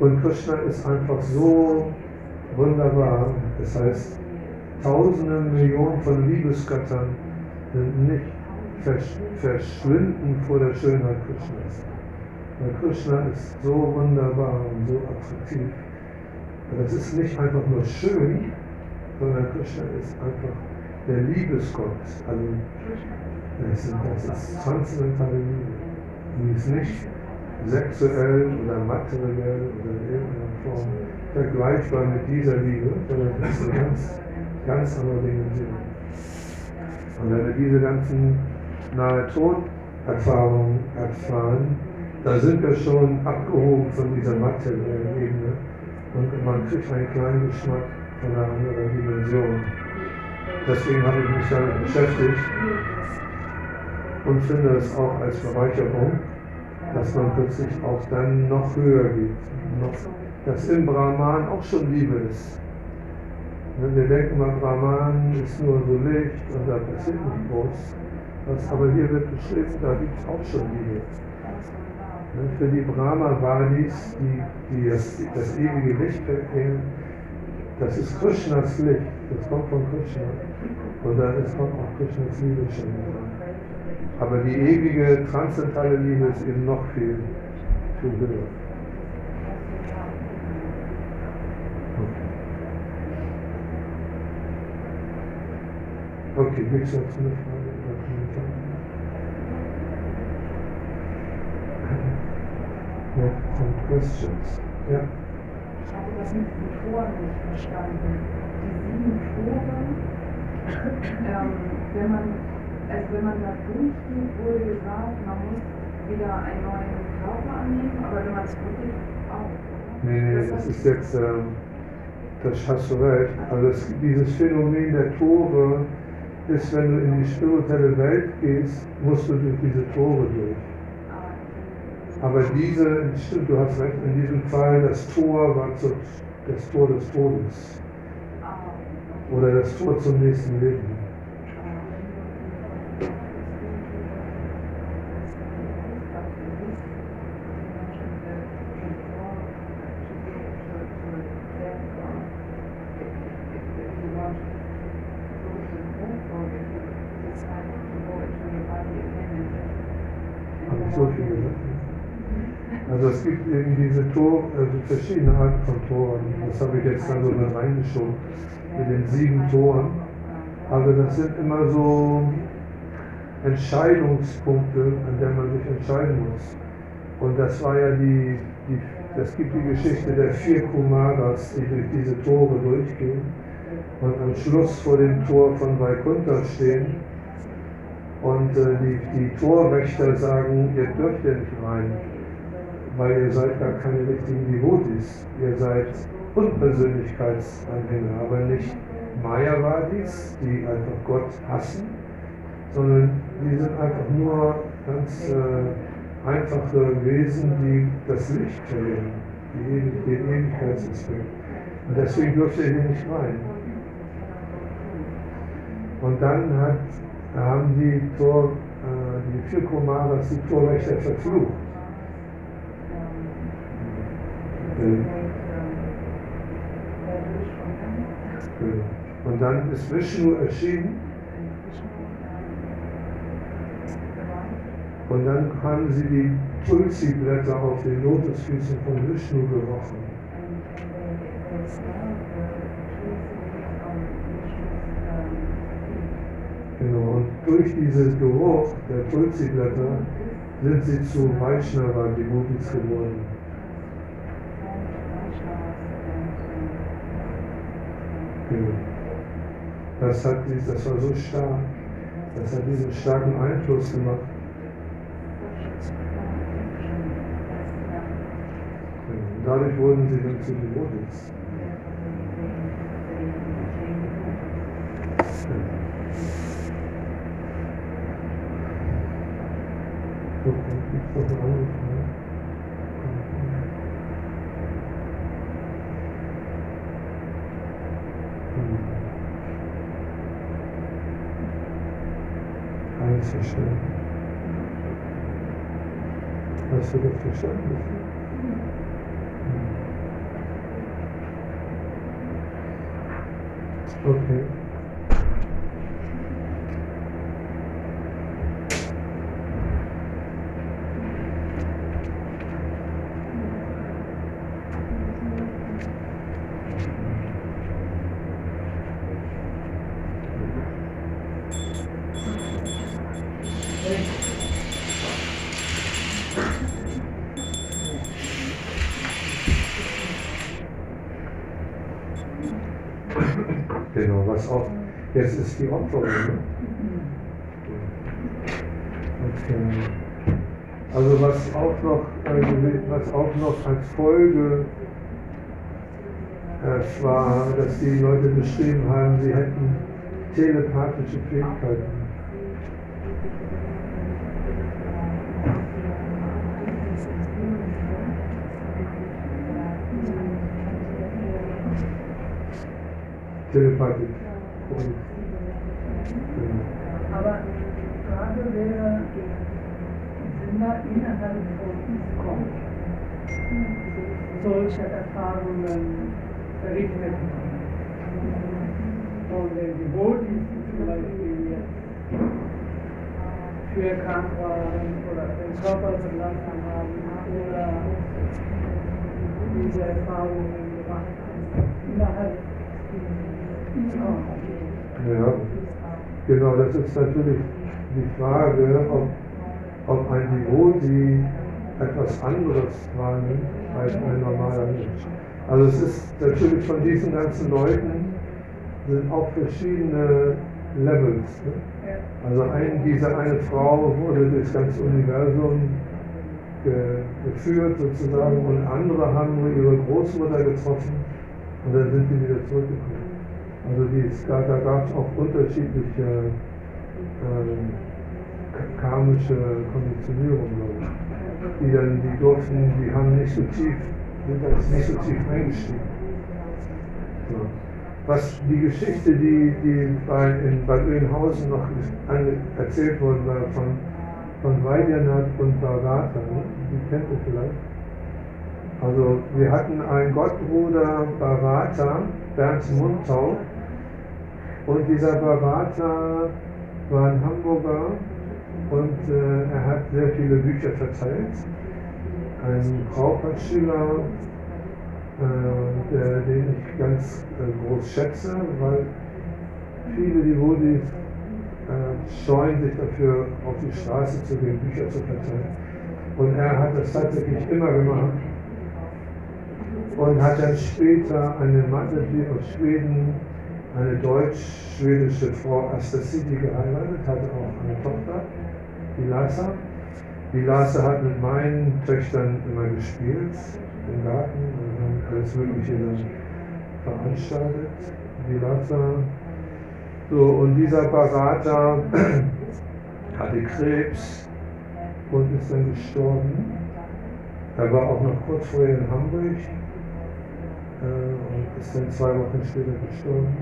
[0.00, 1.92] Und Krishna ist einfach so
[2.56, 3.28] wunderbar.
[3.58, 4.18] Das heißt,
[4.84, 7.08] Tausende Millionen von Liebesgöttern
[7.72, 8.26] sind nicht
[8.82, 11.80] versch verschwinden vor der Schönheit Krishnas.
[12.60, 15.72] Weil Krishna ist so wunderbar und so attraktiv.
[16.78, 18.52] Das ist nicht einfach nur schön,
[19.18, 20.54] sondern Krishna ist einfach
[21.08, 22.00] der Liebesgott.
[22.28, 22.42] Also
[23.70, 23.94] das ist,
[24.24, 25.28] das Liebe.
[26.36, 27.06] Die ist nicht
[27.66, 30.88] sexuell oder materiell oder in irgendeiner Form
[31.32, 34.20] vergleichbar mit dieser Liebe, sondern das ist eine ganz,
[34.66, 35.74] ganz andere Dimension.
[37.22, 38.38] Und wenn wir diese ganzen
[38.96, 41.76] nahe Toderfahrungen erfahren,
[42.24, 45.52] da sind wir schon abgehoben von dieser materiellen Ebene
[46.14, 47.84] und man kriegt einen kleinen Geschmack
[48.20, 49.83] von einer anderen Dimension.
[50.66, 52.38] Deswegen habe ich mich damit beschäftigt
[54.24, 56.12] und finde es auch als Bereicherung,
[56.94, 59.36] dass man plötzlich auch dann noch höher geht.
[60.46, 62.58] Dass im Brahman auch schon Liebe ist.
[63.78, 67.94] Ne, Wir denken mal, Brahman ist nur so Licht und da passiert nicht groß.
[68.46, 71.00] Was aber hier wird beschrieben, da gibt es auch schon Liebe.
[72.58, 76.80] Für die Brahma-Vadis, die, die das, das ewige Licht verkehren,
[77.80, 80.22] das ist Krishnas Licht, das kommt von Krishna.
[81.04, 84.20] Dann ist kommt auch Krishnas Liebe schon mit.
[84.20, 87.18] Aber die ewige transzendentale Liebe ist eben noch viel,
[88.00, 88.46] viel höher.
[96.36, 98.44] Okay, gibt es dazu eine Frage oder Kommentar?
[103.16, 104.60] Ja, some questions.
[104.90, 105.23] Ja.
[105.86, 108.12] Ich habe das mit den Toren nicht verstanden.
[108.62, 109.76] Die sieben Tore,
[111.28, 111.50] ähm,
[111.94, 112.24] wenn man,
[112.88, 115.62] also wenn man da durchgeht, wurde gesagt, man muss
[116.08, 118.96] wieder einen neuen Körper annehmen, aber wenn man zurückgeht,
[119.30, 119.44] auch.
[119.44, 120.12] oder?
[120.12, 121.56] Nee, nee, das ist jetzt, ähm,
[122.42, 123.32] das hast du recht.
[123.50, 125.80] Also es, dieses Phänomen der Tore
[126.48, 130.56] ist, wenn du in die spirituelle Welt gehst, musst du durch diese Tore durch.
[132.24, 135.92] Aber diese, stimmt, du hast recht, in diesem Fall das Tor war zu,
[136.48, 137.78] das Tor des Todes
[139.30, 140.80] oder das Tor zum nächsten Leben.
[160.70, 161.64] Habe ich so viel gesagt.
[162.90, 164.12] Also es gibt eben diese
[164.84, 166.20] Also verschiedene Arten von Toren.
[166.48, 168.14] Das habe ich jetzt dann so mit reingeschoben,
[168.78, 169.90] mit den sieben Toren.
[170.70, 172.22] Aber das sind immer so
[173.44, 176.56] Entscheidungspunkte, an denen man sich entscheiden muss.
[177.20, 178.78] Und das war ja die, die
[179.16, 183.22] das gibt die Geschichte der vier Kumaras, die durch diese Tore durchgehen
[184.00, 186.96] und am Schluss vor dem Tor von Vaikuntha stehen.
[188.22, 191.92] Und äh, die, die Torwächter sagen, ihr dürft hier nicht rein,
[192.96, 195.26] weil ihr seid gar keine richtigen Devotis.
[195.42, 195.88] Ihr seid
[196.34, 198.74] Unpersönlichkeitsanhänger, aber nicht
[199.22, 201.86] Mayavadis, die einfach Gott hassen,
[202.72, 203.10] sondern
[203.42, 209.12] die sind einfach nur ganz äh, einfache Wesen, die das Licht verlieren,
[209.54, 211.26] die, den Ewigkeitsaspekt.
[211.88, 213.36] Und deswegen dürft ihr hier nicht rein.
[216.00, 216.78] Und dann hat,
[217.36, 221.52] haben die, Tor, äh, die vier Kumaras die Torwächter verflucht.
[229.24, 231.00] Und dann ist Vishnu erschienen
[235.08, 236.30] und dann haben sie die
[236.68, 239.98] Tulsi-Blätter auf den Lotusfüßen von Vishnu gerochen.
[246.80, 249.98] Genau, und durch diesen Geruch der Tulsi-Blätter
[250.62, 253.33] sind sie zu Vaishnava-Devotis geworden.
[260.00, 260.36] Das, hat,
[260.66, 261.60] das war so stark,
[262.36, 264.18] das hat diesen starken Einfluss gemacht.
[269.08, 271.32] Und dadurch wurden sie dann zu Devotis.
[280.46, 281.93] Okay, gibt's noch eine
[293.34, 293.78] Alles verstanden.
[296.70, 297.76] Hast du das verstanden?
[304.04, 304.10] Hm.
[304.10, 304.44] Okay.
[333.94, 334.66] Genau, was auch
[335.14, 336.04] Jetzt ist die Opferung.
[336.04, 336.38] Ne?
[339.30, 339.90] Okay.
[340.94, 342.56] Also was auch noch, also
[342.88, 344.64] was auch noch als Folge
[346.62, 349.76] äh, war, dass die Leute beschrieben haben, sie hätten
[350.34, 352.04] telepathische Fähigkeiten.
[363.52, 364.08] Telepathik.
[364.70, 364.94] Und,
[367.12, 369.00] Aber die Frage wäre,
[370.82, 372.40] innerhalb von ISKCON
[374.42, 375.82] solche Erfahrungen
[376.62, 377.14] berichtet?
[379.30, 380.44] Von den Devotees,
[380.76, 381.74] zum Beispiel jetzt
[383.74, 386.94] schwer krank waren oder den Körper verlassen haben
[387.48, 387.66] oder
[389.56, 391.44] diese Erfahrungen gemacht haben
[391.92, 392.38] innerhalb
[393.76, 394.18] ISKCON.
[395.04, 395.32] Ja,
[396.26, 397.40] genau, das ist natürlich
[397.94, 399.08] die Frage, ob,
[399.86, 401.24] ob ein Devoti
[401.80, 403.44] etwas anderes wahrnimmt
[403.78, 405.06] als ein normaler Mensch.
[405.48, 408.14] Also es ist natürlich von diesen ganzen Leuten
[408.88, 410.36] sind auch verschiedene
[410.78, 411.28] Levels.
[411.44, 411.52] Ne?
[412.26, 415.68] Also ein, diese eine Frau wurde durchs ganze Universum
[416.64, 416.74] ge,
[417.24, 420.92] geführt sozusagen und andere haben nur ihre Großmutter getroffen
[421.66, 423.04] und dann sind sie wieder zurückgekommen.
[423.70, 426.30] Also die, da, da gab es auch unterschiedliche
[427.22, 427.68] ähm,
[428.80, 429.36] karmische
[429.72, 431.66] Konditionierungen, glaube ich.
[431.66, 433.74] Die dann, die durften, die haben nicht so tief,
[434.26, 435.80] sind jetzt nicht so tief eingestiegen.
[437.30, 437.46] So.
[438.06, 441.66] Was die Geschichte, die, die bei, in Bad Oeynhausen noch
[442.58, 443.78] erzählt worden war von,
[444.42, 446.42] von Vaidyanatha und Bharata, ne?
[446.70, 447.54] die kennt ihr vielleicht.
[448.82, 452.02] Also wir hatten einen Gottbruder Bharata,
[452.36, 453.36] Bernd Mundtau,
[454.66, 456.28] und dieser Bharata
[456.90, 457.92] war ein Hamburger
[458.74, 461.34] und äh, er hat sehr viele Bücher verteilt.
[462.44, 464.00] Ein Prabhupada-Schüler,
[465.20, 468.86] äh, den ich ganz äh, groß schätze, weil
[469.94, 470.82] viele Devotis
[471.68, 475.56] äh, scheuen sich dafür, auf die Straße zu gehen, Bücher zu verteilen.
[476.16, 478.12] Und er hat das tatsächlich immer gemacht
[479.96, 483.14] und hat dann später eine Mataji aus Schweden,
[483.76, 488.22] eine deutsch-schwedische Frau Astasidi geheiratet, hatte auch eine Tochter,
[488.96, 493.36] die Lasa hat mit meinen Töchtern immer gespielt
[493.92, 496.04] im Garten und haben alles Mögliche dann
[496.84, 497.68] veranstaltet.
[498.28, 498.94] Die Lasa.
[500.10, 501.78] So, und dieser Bharata
[503.18, 504.28] hatte Krebs
[505.10, 506.52] und ist dann gestorben.
[507.56, 509.36] Er war auch noch kurz vorher in Hamburg
[510.82, 513.36] äh, und ist dann zwei Wochen später gestorben.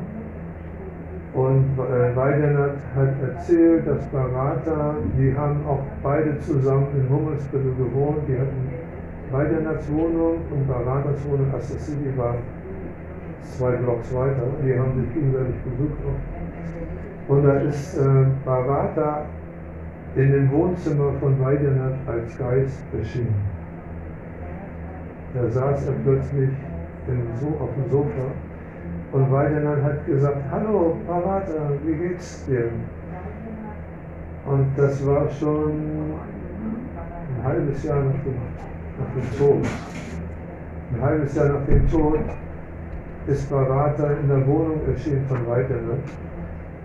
[1.35, 8.35] Und äh, hat erzählt, dass Bharata, die haben auch beide zusammen in Hummelsbüttel gewohnt, die
[8.35, 8.69] hatten
[9.31, 12.35] Weidenats Wohnung und Bharatas Wohnung, Assasidi war
[13.43, 15.99] zwei Blocks weiter, die haben sich gegenseitig besucht.
[17.29, 19.23] Und da ist äh, Bharata
[20.17, 23.35] in dem Wohnzimmer von Weidenat als Geist erschienen.
[25.33, 26.51] Da saß er plötzlich
[27.41, 28.29] so auf dem Sofa
[29.13, 32.71] und Weidenand hat gesagt, hallo Parata, wie geht's dir?
[34.47, 35.71] Und das war schon
[37.37, 38.35] ein halbes Jahr nach dem,
[38.99, 39.67] nach dem Tod.
[40.95, 42.21] Ein halbes Jahr nach dem Tod
[43.27, 46.05] ist Parata in der Wohnung erschienen von Weidenand.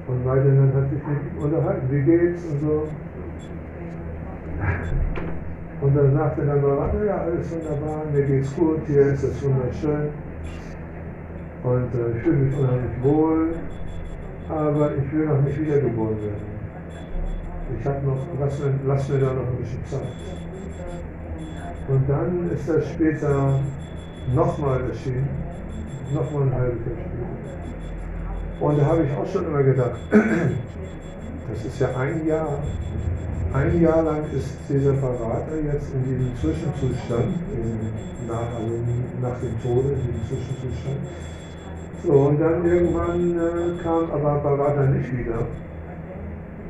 [0.07, 2.87] Und Weidenand hat sich mit ihm unterhalten, wie geht's und so.
[5.79, 10.09] Und dann sagte dann Parata, ja, alles wunderbar, mir geht's gut, hier ist es wunderschön.
[11.67, 13.55] Und äh, ich fühle mich unheimlich wohl,
[14.47, 16.47] aber ich will noch nicht wiedergeboren werden.
[17.77, 20.13] Ich habe noch, lass mir, lass mir da noch ein bisschen Zeit.
[21.89, 23.59] Und dann ist er später
[24.33, 25.27] nochmal erschienen,
[26.13, 28.65] nochmal ein halbes Jahr später.
[28.65, 29.99] Und da habe ich auch schon immer gedacht,
[31.49, 32.59] das ist ja ein Jahr.
[33.53, 38.75] Ein Jahr lang ist dieser Berater jetzt in diesem Zwischenzustand, in, nach, also
[39.21, 40.97] nach dem Tode, in diesem Zwischenzustand.
[42.03, 45.47] So, und dann irgendwann äh, kam aber Bharata nicht wieder.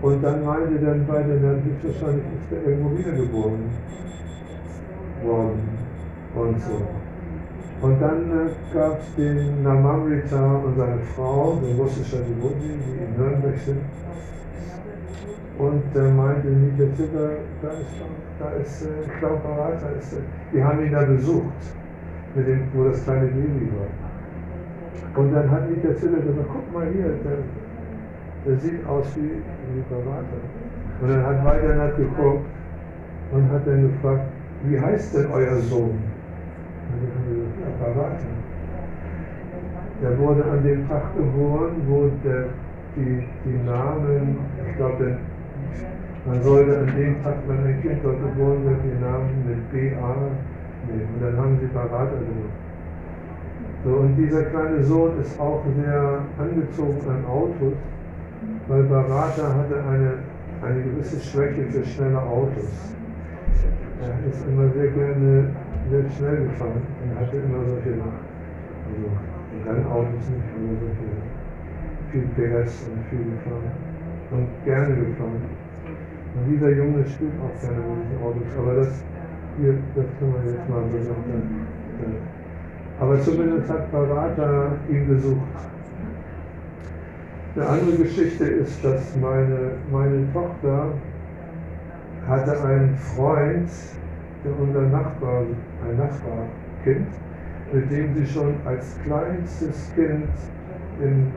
[0.01, 3.69] Und dann meinte dann beide, dann höchstwahrscheinlich ist er irgendwo wiedergeboren
[5.23, 5.69] worden.
[6.35, 6.81] Und so.
[7.81, 13.17] Und dann äh, gab es den Namamrita und seine Frau, der russische Devoti, die in
[13.17, 13.81] Nürnberg sind.
[15.59, 17.29] Und der meinte, Nita Zipper,
[17.61, 17.95] da ist,
[18.39, 20.17] da ist äh, Klaus Bharata, ist, äh,
[20.53, 21.53] die haben ihn da besucht,
[22.35, 24.06] mit dem, wo das kleine Baby war.
[25.15, 27.37] Und dann hat mich der Ziller gesagt, guck mal hier, der,
[28.45, 30.37] der sieht aus wie, wie Bhavata.
[31.01, 32.45] Und dann hat Weidernat geguckt
[33.31, 34.27] und hat dann gefragt,
[34.63, 35.97] wie heißt denn euer Sohn?
[36.89, 38.25] Und dann haben wir gesagt, ja, Bhavata.
[40.01, 42.45] Der wurde an dem Tag geboren, wo der,
[42.95, 44.37] die, die Namen,
[44.69, 45.17] ich glaube,
[46.25, 50.15] man sollte an dem Tag, wenn ein Kind dort geboren wird, die Namen mit BA
[50.87, 51.09] nehmen.
[51.15, 52.66] Und dann haben sie Bhavata gemacht.
[53.83, 57.73] So, und dieser kleine Sohn ist auch sehr angezogen an Autos,
[58.67, 60.13] weil Bharata hatte eine,
[60.61, 62.95] eine gewisse Schwäche für schnelle Autos.
[64.01, 65.49] Er ist immer sehr gerne
[65.89, 69.07] sehr schnell gefahren und hatte immer solche, also
[69.65, 71.07] Rennautos nicht, aber solche
[72.11, 73.71] viel PS und viel gefahren
[74.31, 75.41] und gerne gefahren.
[76.35, 79.03] Und dieser Junge spielt auch gerne mit Autos, aber das
[79.59, 82.36] hier, das können wir jetzt mal so sagen.
[82.99, 85.37] Aber zumindest hat Bharata ihn besucht.
[87.55, 90.93] Eine andere Geschichte ist, dass meine, meine Tochter
[92.27, 93.69] hatte einen Freund,
[94.43, 95.41] der unser Nachbar,
[95.87, 97.07] ein Nachbarkind,
[97.71, 100.29] mit dem sie schon als kleinstes Kind
[100.99, 101.31] in,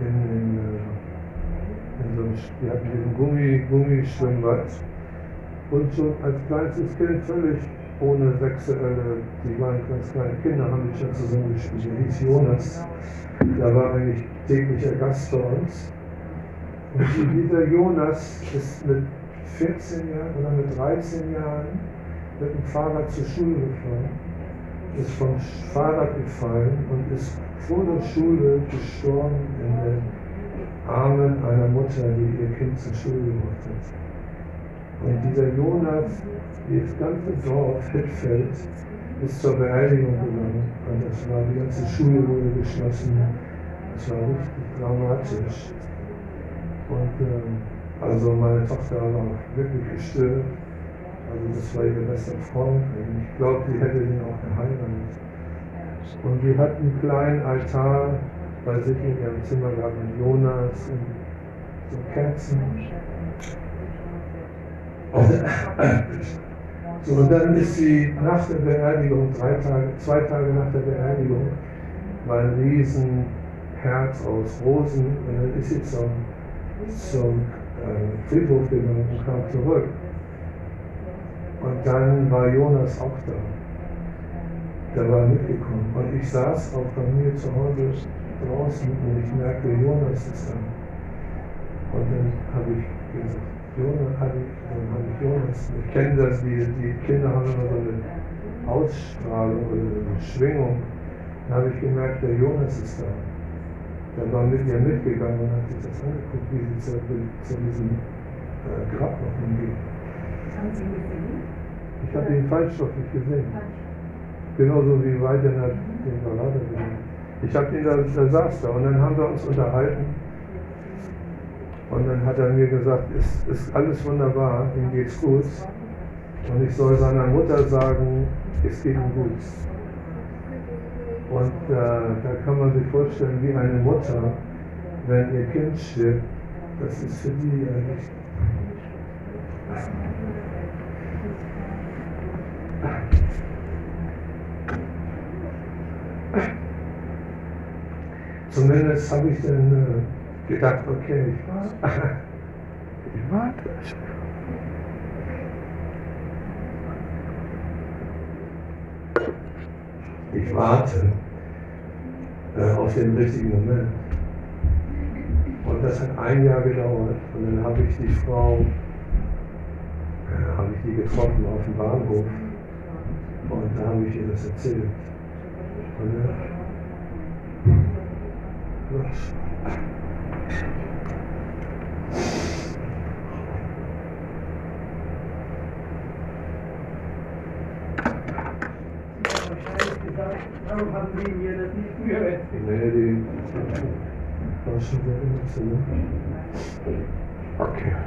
[0.00, 4.66] in, in, äh, in so einem, wir hatten diesen Gummi, Gummischwimmbad
[5.70, 7.58] und schon als kleinstes Kind völlig
[8.04, 11.84] ohne sexuelle, die waren ganz kleine Kinder, haben die schon zusammengespielt.
[11.84, 12.84] Der hieß Jonas,
[13.58, 15.90] der war eigentlich täglicher Gast bei uns.
[16.94, 19.04] Und dieser Jonas ist mit
[19.56, 21.66] 14 Jahren oder mit 13 Jahren
[22.40, 24.08] mit dem Fahrrad zur Schule gefahren,
[24.98, 25.36] ist vom
[25.72, 30.02] Fahrrad gefallen und ist vor der Schule gestorben in den
[30.88, 35.06] Armen einer Mutter, die ihr Kind zur Schule gebracht hat.
[35.06, 36.12] Und dieser Jonas
[36.68, 38.54] das ganze Dorf Hittfeld
[39.24, 40.62] ist zur Beerdigung gegangen.
[40.88, 43.20] Und das war, die ganze Schule wurde geschlossen.
[43.94, 45.70] Das war richtig dramatisch.
[46.88, 47.62] Und ähm,
[48.00, 49.26] also meine Tochter war
[49.56, 50.44] wirklich gestört.
[51.30, 52.82] Also das war ihr bester Freund.
[52.96, 55.14] Und ich glaube, sie hätte ihn auch geheiratet.
[56.22, 58.14] Und sie hat einen kleinen Altar
[58.64, 61.06] bei sich in ihrem Zimmer gehabt mit Jonas und
[61.90, 62.60] so Kerzen.
[67.04, 71.48] So, und dann ist sie nach der Beerdigung, drei Tage, zwei Tage nach der Beerdigung,
[72.26, 76.08] war ein Riesenherz aus Rosen und dann ist sie zum,
[76.96, 77.42] zum
[77.82, 79.84] äh, Friedhof gegangen und kam zurück.
[81.60, 83.34] Und dann war Jonas auch da.
[84.96, 85.92] Der war mitgekommen.
[85.94, 87.90] Und ich saß auch bei mir zu Hause
[88.46, 90.54] draußen und ich merkte, Jonas ist da.
[91.98, 93.44] Und dann habe ich gesagt,
[93.76, 95.72] Jonas hatte ich, dann habe ich Jonas.
[95.78, 100.78] Ich kenne das, die, die Kinder haben immer so eine Ausstrahlung oder eine Schwingung.
[101.48, 103.10] Da habe ich gemerkt, der Jonas ist da.
[104.16, 106.92] Der war mit mir mitgegangen und hat sich das angeguckt, wie sie zu,
[107.42, 109.74] zu diesem äh, Grab noch hingeht.
[110.54, 111.42] Haben Sie ihn gesehen?
[112.08, 113.44] Ich habe ihn feinstofflich gesehen.
[114.56, 115.72] Genauso wie Weidenat
[116.06, 116.94] den Berater gesehen.
[117.42, 120.04] Ich habe ihn da, da saß da und dann haben wir uns unterhalten.
[121.90, 125.44] Und dann hat er mir gesagt, ist, ist alles wunderbar, ihm geht's gut.
[126.52, 128.26] Und ich soll seiner Mutter sagen,
[128.68, 129.30] es geht ihm gut.
[131.30, 134.32] Und äh, da kann man sich vorstellen, wie eine Mutter,
[135.08, 136.22] wenn ihr Kind stirbt,
[136.80, 138.04] das ist für die eigentlich.
[148.50, 151.64] Zumindest habe ich dann äh, gedacht, okay, ich, war,
[153.14, 153.70] ich warte.
[160.32, 161.12] Ich warte
[162.56, 163.88] äh, auf den richtigen Moment.
[165.64, 167.16] Und das hat ein Jahr gedauert.
[167.34, 168.58] Und dann habe ich die Frau,
[170.28, 172.26] äh, habe ich die getroffen auf dem Bahnhof.
[173.50, 174.88] Und da habe ich ihr das erzählt.
[176.00, 176.34] Und, äh,
[178.90, 179.93] was?
[197.60, 198.04] Okay.